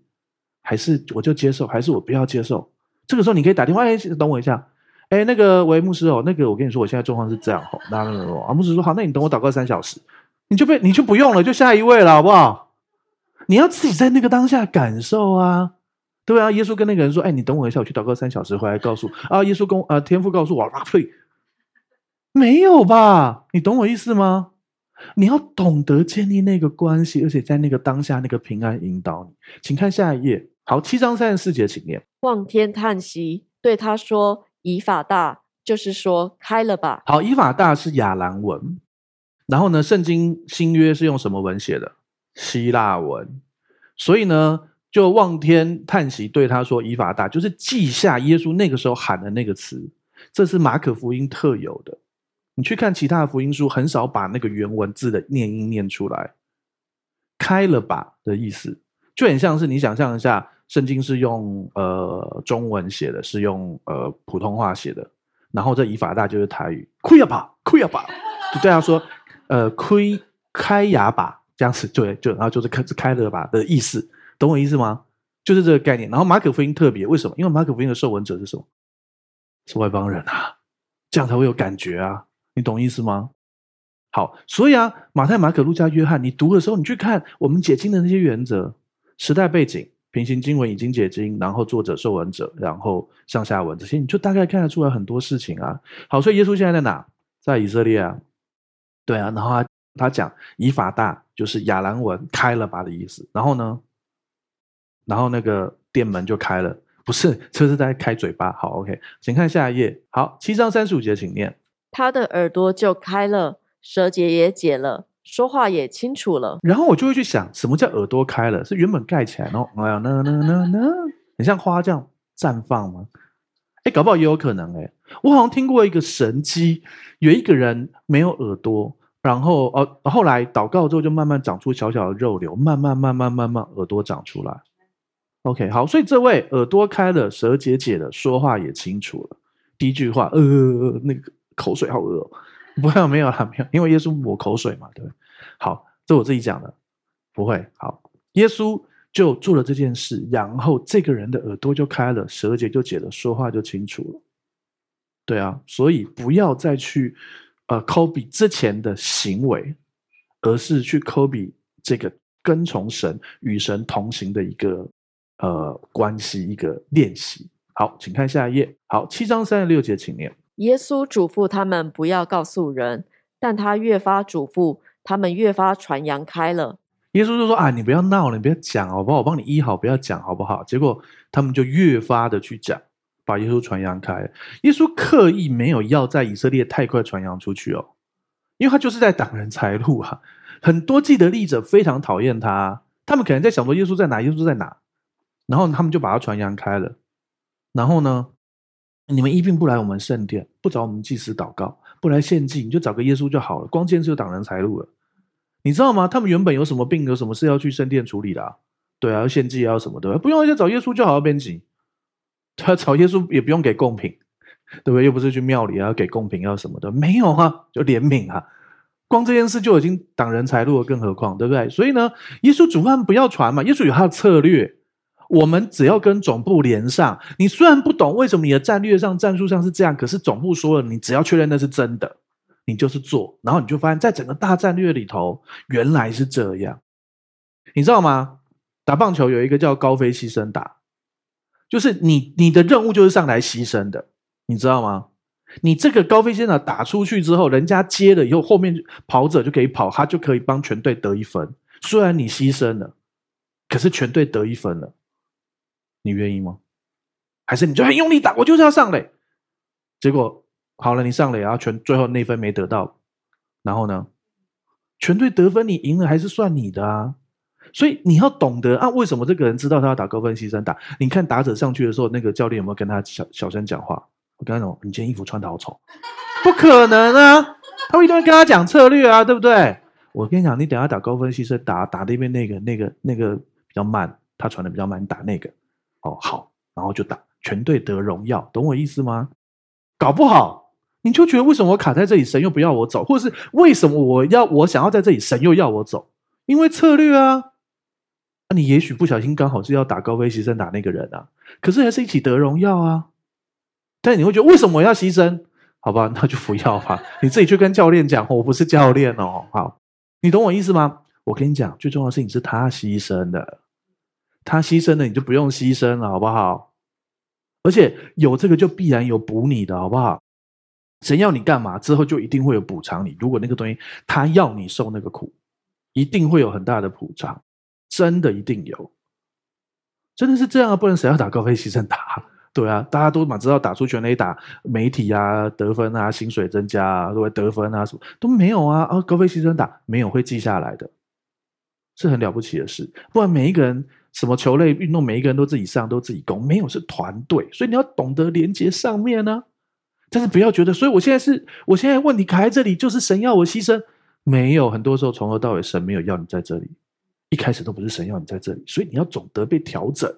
[0.63, 2.67] 还是我就接受，还是我不要接受？
[3.05, 4.67] 这个时候你可以打电话，哎，等我一下，
[5.09, 10.01] 哎，那个喂，牧师哦，那个我跟你说，我现在状况是这样哈，那那个啊，牧师说好，那你等我祷告三小时，
[10.47, 12.73] 你就被你就不用了，就下一位了，好不好？
[13.45, 15.73] 你要自己在那个当下感受啊，
[16.25, 21.07] 对啊，耶稣跟那个人说，哎，你等我一下，我去祷告三小时，回来告诉啊，耶稣跟啊天父告诉我啊，呸，
[22.31, 23.43] 没有吧？
[23.51, 24.47] 你懂我意思吗？
[25.15, 29.35] 你要懂得建立那个关系，而且在那个当下，那个平安引导你。
[29.61, 30.49] 请看下一页。
[30.63, 32.03] 好，七章三十四节，请念。
[32.21, 38.79] 望天叹息，对他说：“以法大，就是说开了吧。”好，以法大是亚兰文。
[39.45, 41.93] 然后呢，圣经新约是用什么文写的？
[42.35, 43.39] 希腊文。
[43.95, 44.59] 所以呢，
[44.91, 49.89] 就望天叹息，对他说：“以法大，就是记下耶稣那个时候喊的那个词。
[50.33, 51.97] 这是马可福音特有的。
[52.57, 56.33] 你去看其他的福音书，很少把那个原文字的念音念出来。
[57.37, 58.81] 开了吧的意思，
[59.15, 65.07] 就很像是你想象一下，圣经是用呃中文写的，是用呃普通话写的，
[65.51, 68.07] 然后这以法大就是台语，亏了吧，亏了吧，
[68.55, 68.99] 就对他说，
[69.49, 70.19] 呃，亏
[70.51, 75.03] 开牙吧，这样子，对，就然后就是开开了吧的意思，懂我意思吗？
[75.43, 76.09] 就是这个概念。
[76.09, 77.35] 然后马可福音特别，为什么？
[77.37, 78.65] 因为马可福音的受文者是什么？
[79.67, 80.57] 是外邦人啊，
[81.11, 82.25] 这样才会有感觉啊。
[82.57, 83.29] 你懂意思吗？
[84.11, 88.73] 好，所以啊，马太、马可、路加、约翰，你读的时候，你去看我们解经的那些原则、
[89.19, 95.79] 时代背景、平行经文、已经解经，然后作者、受文者，然后上下文这些，你就大概看得出来很多事情啊。
[96.09, 97.05] 好，所以耶稣现在在哪？
[97.39, 98.19] 在以色列啊。
[99.05, 103.29] 对啊，然后他他讲以法大，就是亚兰文开了吧的意思。
[103.31, 103.79] 然后呢，
[105.05, 108.51] 然后那个店门就开了，不是，这是在开嘴巴。
[108.53, 110.01] 好，OK，请看下一页。
[110.09, 111.55] 好，七章三十五节，请念。
[111.91, 116.59] 他的耳朵就开了，舌结也解了，说话也清楚了。
[116.61, 118.63] 然后我就会去想，什么叫耳朵开了？
[118.63, 120.79] 是原本盖起来，然后哎呀，那那那那，
[121.37, 122.07] 很像花这样
[122.37, 123.05] 绽放吗？
[123.83, 124.91] 哎，搞不好也有可能哎。
[125.21, 126.83] 我好像听过一个神迹，
[127.19, 134.61] 有一个人没有耳朵，然后呃后来祷告之后就慢慢长出小小的肉瘤，慢慢慢慢慢慢耳朵长出来。
[135.43, 139.37] OK，好，所以这位耳朵开了，舌结解了，说话也清楚了。
[139.77, 142.31] 第一句话，呃，那个口水好恶哦，
[142.81, 145.03] 不要没有啦，没有，因为耶稣抹口水嘛，对？
[145.59, 146.73] 好，这我自己讲的，
[147.33, 147.65] 不会。
[147.75, 148.01] 好，
[148.33, 148.81] 耶稣
[149.11, 154.21] 就做了这件事，然后这个人的耳朵就开了，舌结就解了，说话就清楚了。
[155.25, 157.13] 对啊，所以不要再去
[157.65, 159.75] 呃 copy 之前的行为，
[160.39, 161.51] 而是去 copy
[161.83, 162.09] 这个
[162.41, 164.87] 跟从神、与神同行的一个。
[165.39, 167.47] 呃，关系一个练习。
[167.75, 168.75] 好，请看下一页。
[168.87, 170.35] 好，七章三十六节，请念。
[170.57, 173.05] 耶稣嘱咐他们不要告诉人，
[173.39, 176.77] 但他越发嘱咐，他们越发传扬开了。
[177.13, 179.19] 耶稣就说：“啊，你不要闹了，你不要讲，好不好？
[179.19, 181.01] 我帮你医好，不要讲，好不好？”结果
[181.31, 182.79] 他们就越发的去讲，
[183.25, 184.29] 把耶稣传扬开。
[184.63, 187.89] 耶稣刻意没有要在以色列太快传扬出去哦，
[188.57, 190.21] 因为他就是在挡人财路啊。
[190.61, 194.21] 很多既得利者非常讨厌他，他们可能在想说：耶稣在哪？
[194.21, 194.77] 耶稣在哪？
[195.45, 196.95] 然后他们就把它传扬开了。
[197.73, 198.27] 然后呢，
[199.07, 203.67] 你们一病不来我们圣殿，不找我们祭司祷告，不来献祭，你就找个耶稣就好了。
[203.67, 204.89] 光见就挡人财路了，
[205.63, 206.07] 你知道吗？
[206.07, 208.55] 他们原本有什么病，有什么事要去圣殿处理的啊？
[208.99, 211.21] 对啊，要献祭要什么的，不用就找耶稣就好了。
[211.21, 211.61] 编辑，
[212.57, 214.17] 他找耶稣也不用给贡品，
[214.83, 215.05] 对不对？
[215.05, 218.45] 又不是去庙里啊给贡品要什么的，没有啊，就怜悯啊。
[219.07, 221.69] 光这件事就已经挡人财路了，更何况对不对？
[221.69, 224.76] 所以呢，耶稣嘱咐他们不要传嘛，耶稣有他的策略。
[225.29, 232.17] 我们只要跟总部连上，你虽然不懂为什么你的战略上、战术上是这样，可是总部说了，你只要确认那是真的，
[232.65, 236.79] 你就是做，然后你就发现，在整个大战略里头，原来是这样，
[237.75, 238.39] 你知道吗？
[238.85, 240.77] 打棒球有一个叫高飞牺牲打，
[241.67, 244.07] 就是你你的任务就是上来牺牲的，
[244.45, 245.07] 你知道吗？
[245.61, 248.75] 你这个高飞先生打出去之后，人家接了以后，后面
[249.05, 252.95] 跑者就可以跑，他就可以帮全队得一分，虽然你牺牲了，
[253.67, 254.93] 可是全队得一分了。
[256.07, 256.57] 你愿意吗？
[257.45, 258.33] 还是你就很用力打？
[258.35, 259.11] 我就是要上垒。
[259.99, 260.43] 结果
[260.77, 262.97] 好了，你上垒，然后全最后那分没得到。
[263.63, 264.07] 然后呢，
[264.99, 267.15] 全队得分，你赢了还是算你的啊。
[267.73, 270.77] 所以你要懂得啊，为什么这个人知道他要打高分牺牲打？
[270.99, 274.01] 你看打者上去的时候，那个教练有没有跟他小小声讲话？
[274.37, 275.77] 我跟他讲，你今天衣服穿的好丑。
[276.43, 277.41] 不可能啊，
[277.89, 279.77] 他会一定会跟他讲策略啊，对不对？
[280.13, 285.49] 我跟你讲，你等下打高分牺牲打打那边那个那个那个比较慢，他传的比较慢，你打那个。
[286.01, 289.29] 哦，好，然后就打，全队得荣耀，懂我意思吗？
[289.97, 296.09] 搞不好你就觉得为什么我卡在这里，神又不要我走，或者是为什么我要我想要在这里，神又要我走？
[296.45, 297.51] 因为策略啊。
[298.49, 301.27] 那你也许不小心刚好是要打高飞牺牲打那个人啊，
[301.61, 303.07] 可是还是一起得荣耀啊。
[304.01, 305.43] 但你会觉得为什么我要牺牲？
[305.79, 309.45] 好吧，那就不要吧，你自己去跟教练讲，我不是教练哦。
[309.51, 309.79] 好，
[310.21, 310.99] 你懂我意思吗？
[311.23, 313.59] 我跟你讲，最重要的事情是他牺牲的。
[314.49, 316.71] 他牺牲了，你就不用牺牲了，好不好？
[317.63, 320.21] 而且有这个就必然有补你的，好不好？
[321.01, 323.17] 神要你干嘛，之后就一定会有补偿你。
[323.19, 323.77] 如果那个东西
[324.07, 325.33] 他要你受那个苦，
[325.91, 327.43] 一定会有很大的补偿，
[327.89, 328.89] 真的一定有，
[330.15, 330.77] 真的是这样啊！
[330.77, 331.97] 不然谁要打高飞牺牲打？
[332.55, 339.01] 对啊，大家都嘛知道打出全垒打，媒体啊得分啊，薪水增加啊，都会得分啊，什么都没有啊啊！
[339.01, 340.89] 高飞牺牲打没有会记下来的，
[341.97, 342.89] 是很了不起的事。
[343.11, 343.85] 不然每一个人。
[344.17, 349.43] 什么球类运动，每一个人都自己上，都自己攻，没有是团队，所以你要懂得连接上面呢、
[350.09, 353.79] 但是不要觉得，所以我现在是，我现在问题卡在这里，就是神要我牺牲，
[354.23, 356.67] 没有，很多时候从头到尾神没有要你在这里，
[357.29, 360.11] 一开始都不是神要你在这里，所以你要懂得被调整，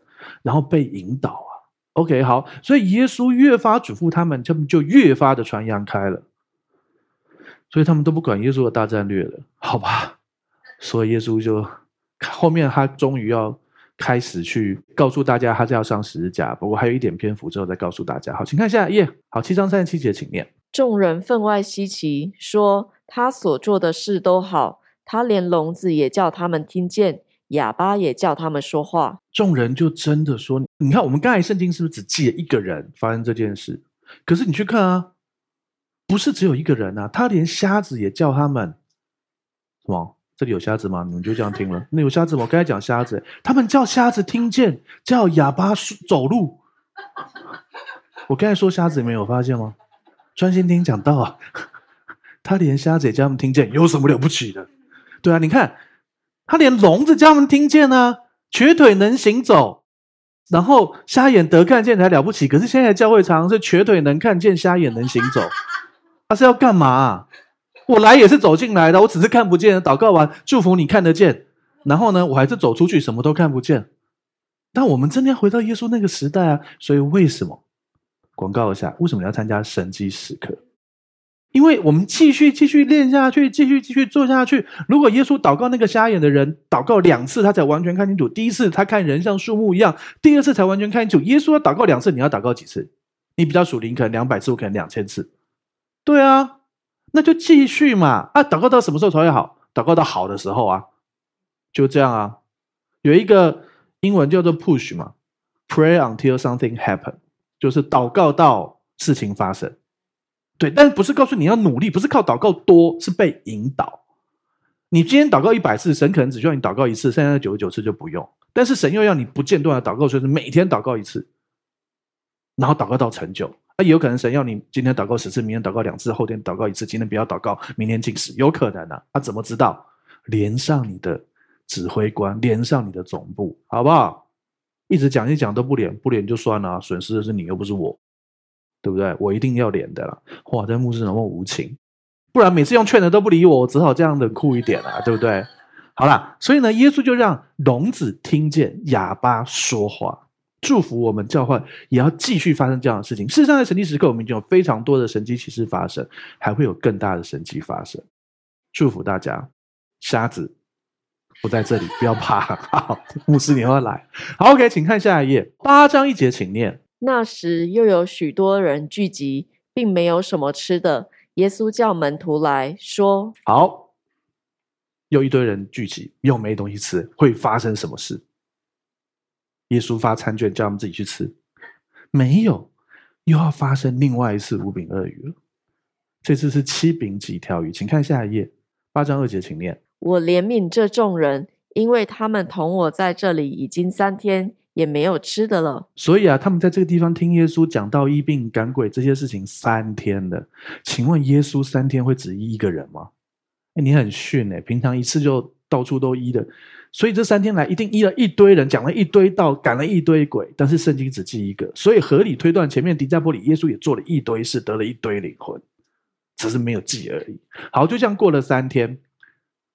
[0.44, 1.52] 然后被引导啊。
[1.92, 6.24] OK，好，所以耶稣越发嘱咐他们，他们就越发的传扬开了，
[7.70, 10.20] 所以他们都不管耶稣的大战略了，好吧？
[10.80, 11.68] 所以耶稣就
[12.24, 13.60] 后面他终于要。
[14.00, 16.56] 开始去告诉大家，他是要上十字架。
[16.56, 18.34] 不过还有一点篇幅之后再告诉大家。
[18.34, 19.08] 好，请看下一页。
[19.28, 20.54] 好，七章三十七节，请念。
[20.72, 24.80] 众人分外稀奇，说他所做的事都好。
[25.04, 29.20] 他连聋子也叫他们听见，哑巴也叫他们说话。
[29.32, 33.82] 众人就真的说：“你看，我们刚才圣经是不是只记了一个人发生这件事？
[34.24, 35.12] 可是你去看啊，
[36.08, 38.76] 不是只有一个人啊，他连瞎子也叫他们
[39.84, 41.04] 什么？”这里有瞎子吗？
[41.06, 41.86] 你们就这样听了。
[41.92, 42.44] 那有瞎子吗？
[42.44, 45.74] 我刚才讲瞎子，他们叫瞎子听见，叫哑巴
[46.08, 46.62] 走路。
[48.28, 49.76] 我刚才说瞎子，你们有发现吗？
[50.38, 51.36] 专心听讲道啊，
[52.42, 54.70] 他连瞎子也叫他们听见，有什么了不起的？
[55.22, 55.76] 对啊，你看
[56.48, 58.20] 他连聋子叫他们听见呢，
[58.50, 59.84] 瘸腿能行走，
[60.50, 65.42] 然后瞎眼得看见才了不起，可是现在教会常常是瘸腿能看见，瞎眼能行走，
[66.30, 67.26] 他是要干嘛？
[67.90, 69.82] 我来也是走进来的，我只是看不见。
[69.82, 71.48] 祷告完祝福你看得见，
[71.84, 73.90] 然后呢，我还是走出去什么都看不见。
[74.72, 76.60] 但我们真的要回到耶稣那个时代啊！
[76.80, 77.64] 所以为什么？
[78.36, 80.56] 广告一下，为什么要参加神迹时刻？
[81.52, 84.68] 因为我们继续继续练下去，继续继续做下去。
[84.88, 88.30] 如果耶稣祷告那个瞎眼的人，祷告两次他才完全看清楚。
[88.30, 91.26] 第一次他看人像树木一样，第二次才完全看清楚。
[91.26, 92.92] 耶稣要祷告两次，你要祷告几次？
[93.36, 95.32] 你比较属灵，可能两百次，我可能两千次。
[96.04, 96.59] 对啊，
[97.12, 98.30] 那就继续嘛。
[98.34, 99.58] 啊，祷告到什么时候才会好？
[99.74, 100.86] 祷告到好的时候啊，
[101.72, 102.38] 就这样啊。
[103.02, 103.64] 有一个
[104.02, 105.14] 英文叫做 push 嘛
[105.68, 107.16] ，pray until something happen，
[107.60, 109.78] 就是祷告到事情发生。
[110.58, 114.02] 对，但不是告诉你要努力，不是靠祷告多，是被引导。
[114.90, 118.28] 你今天祷告一百次，神可能只需要你祷告一次，剩下的九十九次就不用。
[118.52, 121.30] 但是神又要你不间断的祷告，所以是每天祷告一次，
[122.56, 123.56] 然后祷告到成就。
[123.80, 129.02] 那有可能神要你今天祷告十次，明天祷告两次，后天祷告一次，今天不要祷告，明天进食，有可能啊。
[129.14, 129.86] 他怎么知道？
[130.26, 131.18] 连上你的
[131.66, 134.28] 指挥官，连上你的总部，好不好？
[134.90, 137.98] 一直讲一讲都不连，不连就算了，损失的是你，又不是我。
[138.82, 139.16] 对不对？
[139.18, 140.22] 我一定要连的了。
[140.52, 141.78] 哇，这牧师那么无情，
[142.34, 145.46] 不然每次用劝的都不理我，我只好这样冷酷一点啊，对不对？
[145.94, 150.28] 好了，所以呢，耶稣就让聋子听见，哑巴说话，
[150.62, 153.28] 祝福我们教会也要继续发生这样的事情。
[153.30, 156.08] 事实上，在神迹时刻，我们已经有非常多的神迹奇事发生，
[156.38, 158.02] 还会有更大的神迹发生。
[158.74, 159.50] 祝福大家，
[160.00, 160.54] 瞎子
[161.42, 162.42] 不在这里，不要怕。
[162.72, 164.08] 好，牧师你要来。
[164.38, 166.82] 好，OK，请看下一页，八章一节，请念。
[167.00, 171.10] 那时又有许多人聚集，并没有什么吃的。
[171.36, 173.94] 耶稣叫门徒来说：“好，
[175.08, 178.22] 又一堆人聚集，又没东西吃，会发生什么事？”
[179.70, 181.34] 耶稣发餐券叫他们自己去吃，
[182.12, 182.70] 没有，
[183.24, 185.34] 又要发生另外一次五饼二鱼了。
[186.22, 188.52] 这次是七饼几条鱼，请看下一页，
[188.92, 200.48] 八章二节，请念：“我怜悯这众人，因为他们同我在这里已经三天。”也没有吃的了，所以啊，他们在这个地方听耶稣讲到、医病、赶鬼这些事情三天的。
[200.86, 203.10] 请问耶稣三天会只医一个人吗？
[203.74, 206.48] 诶，你很逊诶，平常一次就到处都医的，
[206.92, 210.52] 所以这三天来一定医了一堆人，讲了一堆道，赶了一堆鬼。
[210.58, 215.62] 但是圣经只记一个，所以合理推断，前面迪加波里耶稣也做了一堆事，得了一堆灵魂，
[216.38, 217.40] 只是没有记而已。
[217.72, 218.98] 好，就这样过了三天。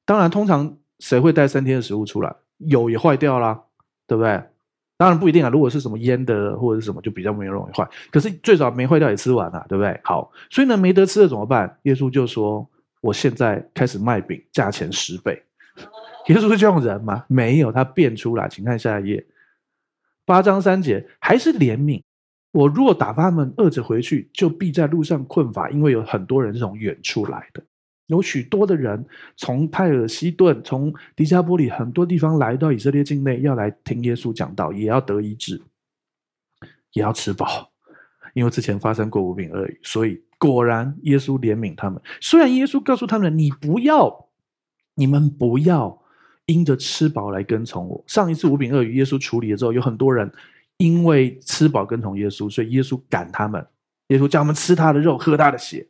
[0.04, 2.34] 当然，通常谁会带三天的食物出来？
[2.58, 3.62] 有也坏掉啦，
[4.06, 4.42] 对不对？
[4.96, 7.88] 当然不一定啊，如果是什么腌的或者是什么，就比较没有容易坏。
[8.10, 10.00] 可是最早没坏掉也吃完了，对不对？
[10.02, 11.78] 好，所以呢，没得吃的怎么办？
[11.82, 12.68] 耶稣就说
[13.00, 15.40] ：“我现在开始卖饼，价钱十倍。”
[16.28, 17.24] 耶稣是这种人吗？
[17.28, 19.26] 没有，他变出来，请看下一页，
[20.24, 22.02] 八章三节，还是怜悯。
[22.52, 27.62] 我若打发他们饿着回去，就必在路上困乏，因为有很多人是从远处来的。
[28.06, 29.04] 有许多的人
[29.36, 35.60] 从泰尔西顿、从迪加波里很多地方来到以色列境内，要来听耶稣讲道，也要得医治，
[36.92, 37.70] 也要吃饱。
[38.34, 42.00] 因为之前发生过五饼二鱼，所以果然耶稣怜悯他们。
[42.20, 44.28] 虽然耶稣告诉他们：“你不要，
[44.94, 46.02] 你们不要
[46.46, 50.30] 因着吃饱来跟从我。”上一次五饼二鱼耶稣处理了之后，有很多人
[50.76, 53.66] 因为吃饱跟从耶稣，所以耶稣赶他们。
[54.08, 55.86] 耶稣叫他们吃他的肉，喝他的血。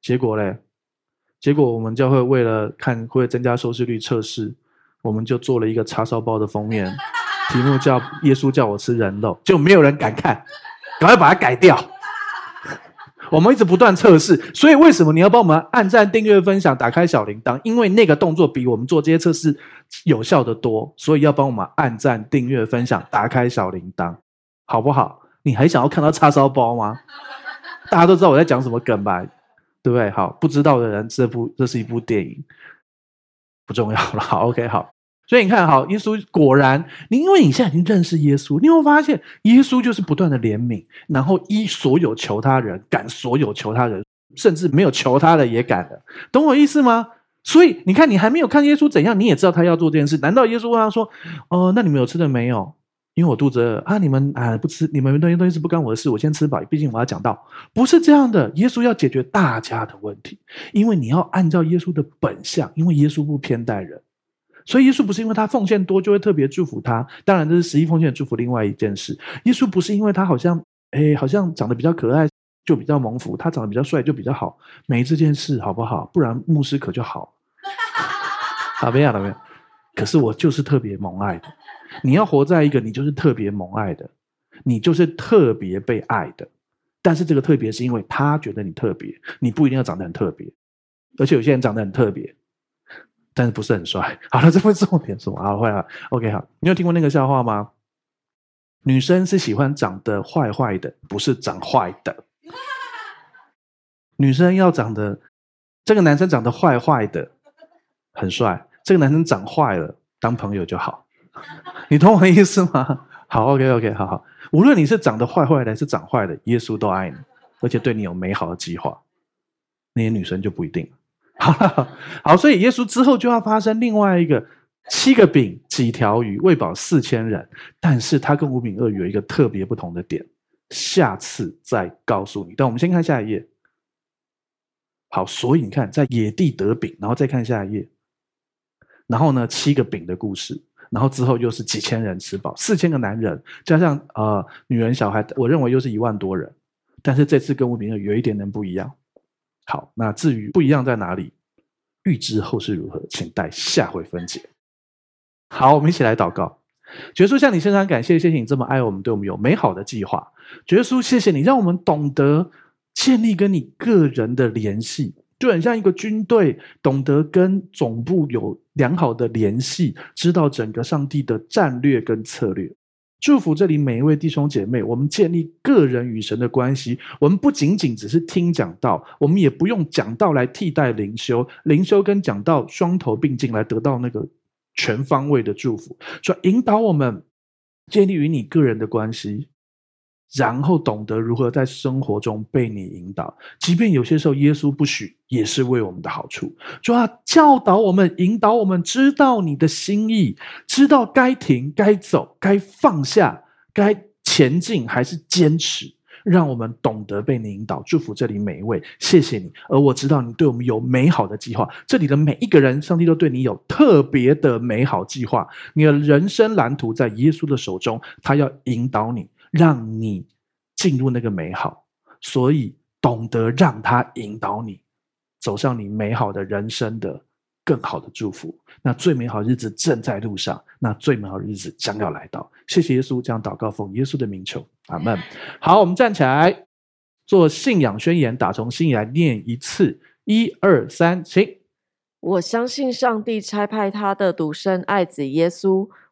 [0.00, 0.56] 结果呢？
[1.38, 4.54] 结果我们教会为了看会增加收视率测试，
[5.02, 6.90] 我们就做了一个叉烧包的封面，
[7.50, 10.42] 题目叫“耶稣叫我吃人肉”，就没有人敢看，
[10.98, 11.76] 赶快把它改掉。
[13.30, 17.60] 我们一直不断测试，所以为什么你要帮我们按赞、订阅、分享、打开小铃铛？
[17.64, 19.56] 因为那个动作比我们做这些测试
[20.04, 24.14] 有效的多，所以要帮我们按赞、订阅、分享、打开小铃铛，
[24.66, 25.20] 好不好？
[25.42, 26.98] 你还想要看到叉烧包吗？
[27.90, 29.24] 大家都知道我在讲什么梗吧？
[29.82, 30.10] 对不对？
[30.10, 32.44] 好，不知道的人，这部这是一部电影，
[33.64, 34.20] 不重要了。
[34.20, 34.95] 好，OK，好。
[35.26, 44.04] 所以你看，好，耶稣果然，你因为你现在已经认识耶稣，你会发现耶稣就是不断的怜悯，然后依所有求他人，赶所有求他人，
[44.36, 46.00] 甚至没有求他的也赶的，
[46.30, 47.08] 懂我意思吗？
[47.42, 50.16] 所以你看，你还没有看耶稣怎样，你也知道他要做这件事。
[50.18, 51.08] 难道耶稣问他说
[51.48, 52.72] ：“哦，那你们有吃的没有？”
[53.14, 57.40] 因为我肚子饿啊，你们啊不吃，你们东西东西是不干我的事，我先吃饱，毕竟我要讲道，
[57.72, 58.50] 不是这样的。
[58.56, 60.38] 耶稣要解决大家的问题，
[60.72, 63.98] 因为你要按照耶稣的本相，因为耶稣不偏待人，
[64.66, 68.36] 所以耶稣不是因为他奉献多就会特别祝福他，当然这是十一奉献的祝福。
[68.36, 72.28] 另外一件事，耶稣不是因为他好像哎好像长得比较可爱
[72.64, 76.10] 就比较蒙福，他长得比较帅就比较好，没这件事好不好？
[76.12, 77.32] 不然牧师可就好。
[78.78, 79.34] 好没有了没有，
[79.94, 81.44] 可是我就是特别蒙爱的。
[82.02, 84.10] 你要活在一个你就是特别蒙爱的，
[84.64, 86.46] 你就是特别被爱的。
[87.00, 90.46] 但是这个特别是因为他觉得你特别，你不一定要长得很特别。
[91.18, 92.34] 而且有些人长得很特别，
[93.36, 94.18] 但是不是很帅。
[94.32, 95.86] 好了，这不是重点说，好，坏了。
[96.08, 97.72] OK，好，你有听过那个笑话吗？
[98.84, 102.24] 女生是喜欢长得坏坏的，不是长坏的。
[104.16, 105.20] 女生要长得，
[105.84, 107.30] 这个男生长得坏坏的，
[108.14, 108.66] 很帅。
[108.82, 111.04] 这个男生长坏了，当朋友就好。
[111.90, 113.06] 你懂我的意思吗？
[113.28, 114.24] 好 okay, 好好。
[114.52, 117.16] 无论你是长得坏坏的还是长坏的，耶稣都爱你，
[117.60, 118.98] 而且对你有美好的计划。
[119.92, 120.96] 那些女生就不一定了。
[121.40, 121.88] 好，
[122.24, 124.44] 好，所以耶稣之后就要发生另外一个
[124.88, 127.46] 七个饼几条鱼喂饱四千人，
[127.78, 130.24] 但是他跟五饼二鱼有一个特别不同的点，
[130.70, 132.54] 下次再告诉你。
[132.56, 133.46] 但我们先看下一页。
[135.08, 137.88] 好，所以你看，在野地得饼，然后再看下一页，
[139.06, 140.60] 然后呢，七个饼的故事，
[140.90, 146.52] 然后之后又是几千人吃饱，四千个男人加上呃女人小孩，我认为又是一万多人，
[147.02, 148.92] 但是这次跟五饼二鱼有一点点不一样。
[149.66, 151.32] 好，那至于不一样在哪里，
[152.04, 154.40] 预知后事如何，请待下回分解。
[155.50, 156.60] 好，我们一起来祷告。
[157.14, 160.32] 主耶稣向你献上感谢，谢谢你这么爱我们，对我们有美好的计划。
[160.64, 162.50] 主耶稣，谢谢你让我们懂得
[162.94, 172.72] 建立跟你个人的联系，就很像一个军队懂得跟总部有良好的联系，知道整个上帝的战略跟策略。
[173.18, 176.98] 祝福这里每一位弟兄姐妹，我们建立个人与神的关系。
[177.18, 184.28] 我们不仅仅只是听讲道，我们也不用讲道来替代灵修，灵修跟讲道双头并进来得到那个
[184.74, 185.96] 全方位的祝福。
[186.22, 187.22] 说引导我们
[187.90, 189.48] 建立与你个人的关系。
[190.34, 196.54] 然后懂得如何在生活中被你引导，即便有些时候耶稣不许，也是为我们的好处。
[196.82, 205.86] 主啊，教导我们，引导我们，知道你的心意，知道该停、该走、该放下、该前进还是坚持，
[206.24, 207.82] 让我们懂得被你引导。
[207.86, 209.50] 祝福这里每一位，谢谢你。
[209.68, 215.46] 而我知道你对我们有美好的计划，这里的每一个人，上帝都对你有特别的美好计划。
[215.74, 219.28] 你的人生蓝图在耶稣的手中，他要引导你。
[219.50, 220.26] 让你
[220.74, 221.86] 进入那个美好，
[222.20, 224.80] 所以懂得让他引导你
[225.40, 227.22] 走上你美好的人生的
[227.64, 228.56] 更好的祝福。
[228.82, 232.50] 那最美好日子正在路上，那最美好日子将要来到。
[232.66, 235.18] 谢谢耶稣，这样祷告奉耶稣的名求，阿门。
[235.60, 236.66] 好，我们站起来
[237.26, 241.58] 做信仰宣言，打从心里来念一次，一二三，请。
[242.20, 245.88] 我相信上帝差派他的独生爱子耶稣。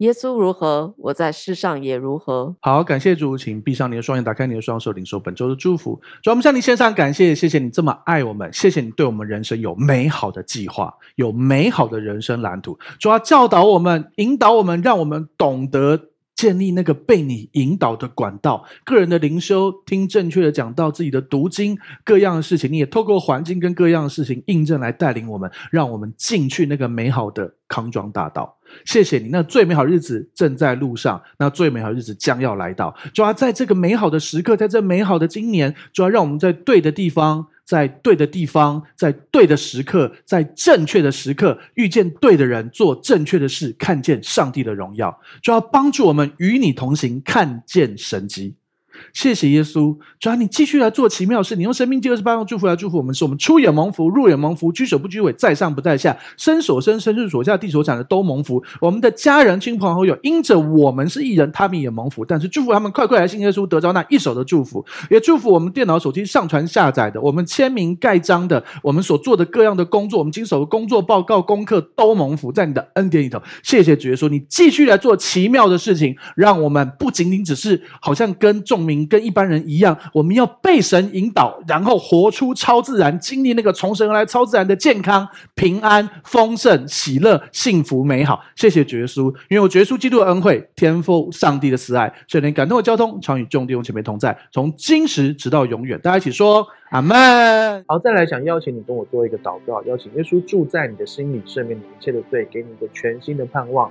[0.00, 2.56] 耶稣如何，我在世上也如何。
[2.60, 6.00] 好，感谢主，请闭上你的双眼，打开你的双手，领受本周的祝福。
[6.22, 12.78] 主，我们向你献上感谢，谢谢你这么爱我们，谢谢你对我们人生有美好的计划，有美好的人生蓝图。
[12.98, 16.06] 主要教导我们，引导我们，让我们懂得。
[16.36, 28.56] 建立那个被你引导的管道，个人的灵修，听正确的讲道，自己的读经，各样的事情，你也透过环境跟各样的事情印证来带领我们，让我们进去那个美好的康庄大道。
[28.84, 32.94] 谢谢你，那最美好日子正在路上，那最美好日子将要来到。
[33.12, 37.46] 就要在这个美好的时刻，在这美好的今年，就要让我们在对的地方。
[37.62, 48.56] 在对的地方，在对的时刻，在正确的时刻遇见对的人，做正确的事，看见上帝的荣耀，就要帮助我们与你同行，看见神迹。
[49.12, 51.56] 谢谢耶稣，主啊，你继续来做奇妙事。
[51.56, 58.62] 你用生命记二十八章祝福来祝福我们，使我们出也蒙福，入也蒙福，居首不居尾，在上不在下，伸所生，身处所下，地所产的都蒙福。
[58.80, 62.24] 我们的家人、亲朋好友，因着我们是义人，他们也蒙福。
[62.24, 64.84] 但是祝福他们快快来信耶稣，得着那一手的祝福。
[65.10, 73.40] 也祝福我们电脑、手机上传下载的，我们签名盖章的，我们所做的各样的工作，我们经手的工作报告、功课都蒙福，在你的恩典里头。
[73.62, 79.00] 谢谢主耶稣，你继续来做奇妙的事情，让我们不仅仅只是好像跟众民。
[79.10, 88.40] 跟一般人一样，我们要被神引导，然后活出超自然，经历那个从神而来超自然的健康、平安、丰盛、喜乐、幸福、美好。
[88.54, 95.98] 谢谢主耶稣，因为我绝稣基督的恩惠、天赋上帝的慈爱、圣灵感动的交通，常与众弟兄姐妹同在，从今时直到永远。
[96.00, 97.84] 大家一起说阿门。
[97.88, 103.90] 好，再来想邀请你跟我做一个祷告，邀请耶稣住在你的心里，赦免你一切的罪，给你一个全新的盼望。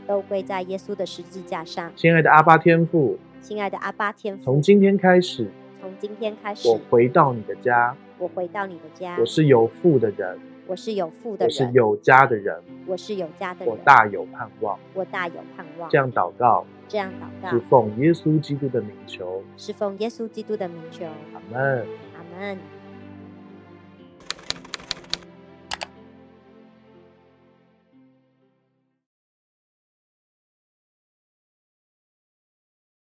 [0.11, 1.89] 都归在耶稣的十字架上。
[1.95, 5.47] 亲爱的阿巴天父，亲爱的阿巴天父，从今天开始，
[5.79, 10.37] 从今天开始，我回到你的家，我回到你的家，我是有父的人。
[10.67, 15.89] 我是有福的人，我是有家的人，我是有家的人，我大有盼望，我大有盼望。
[15.89, 21.05] 这样祷告，这样祷告，是奉耶稣基督的名求，是奉耶稣基督的名求。
[21.05, 22.57] 阿门，阿门。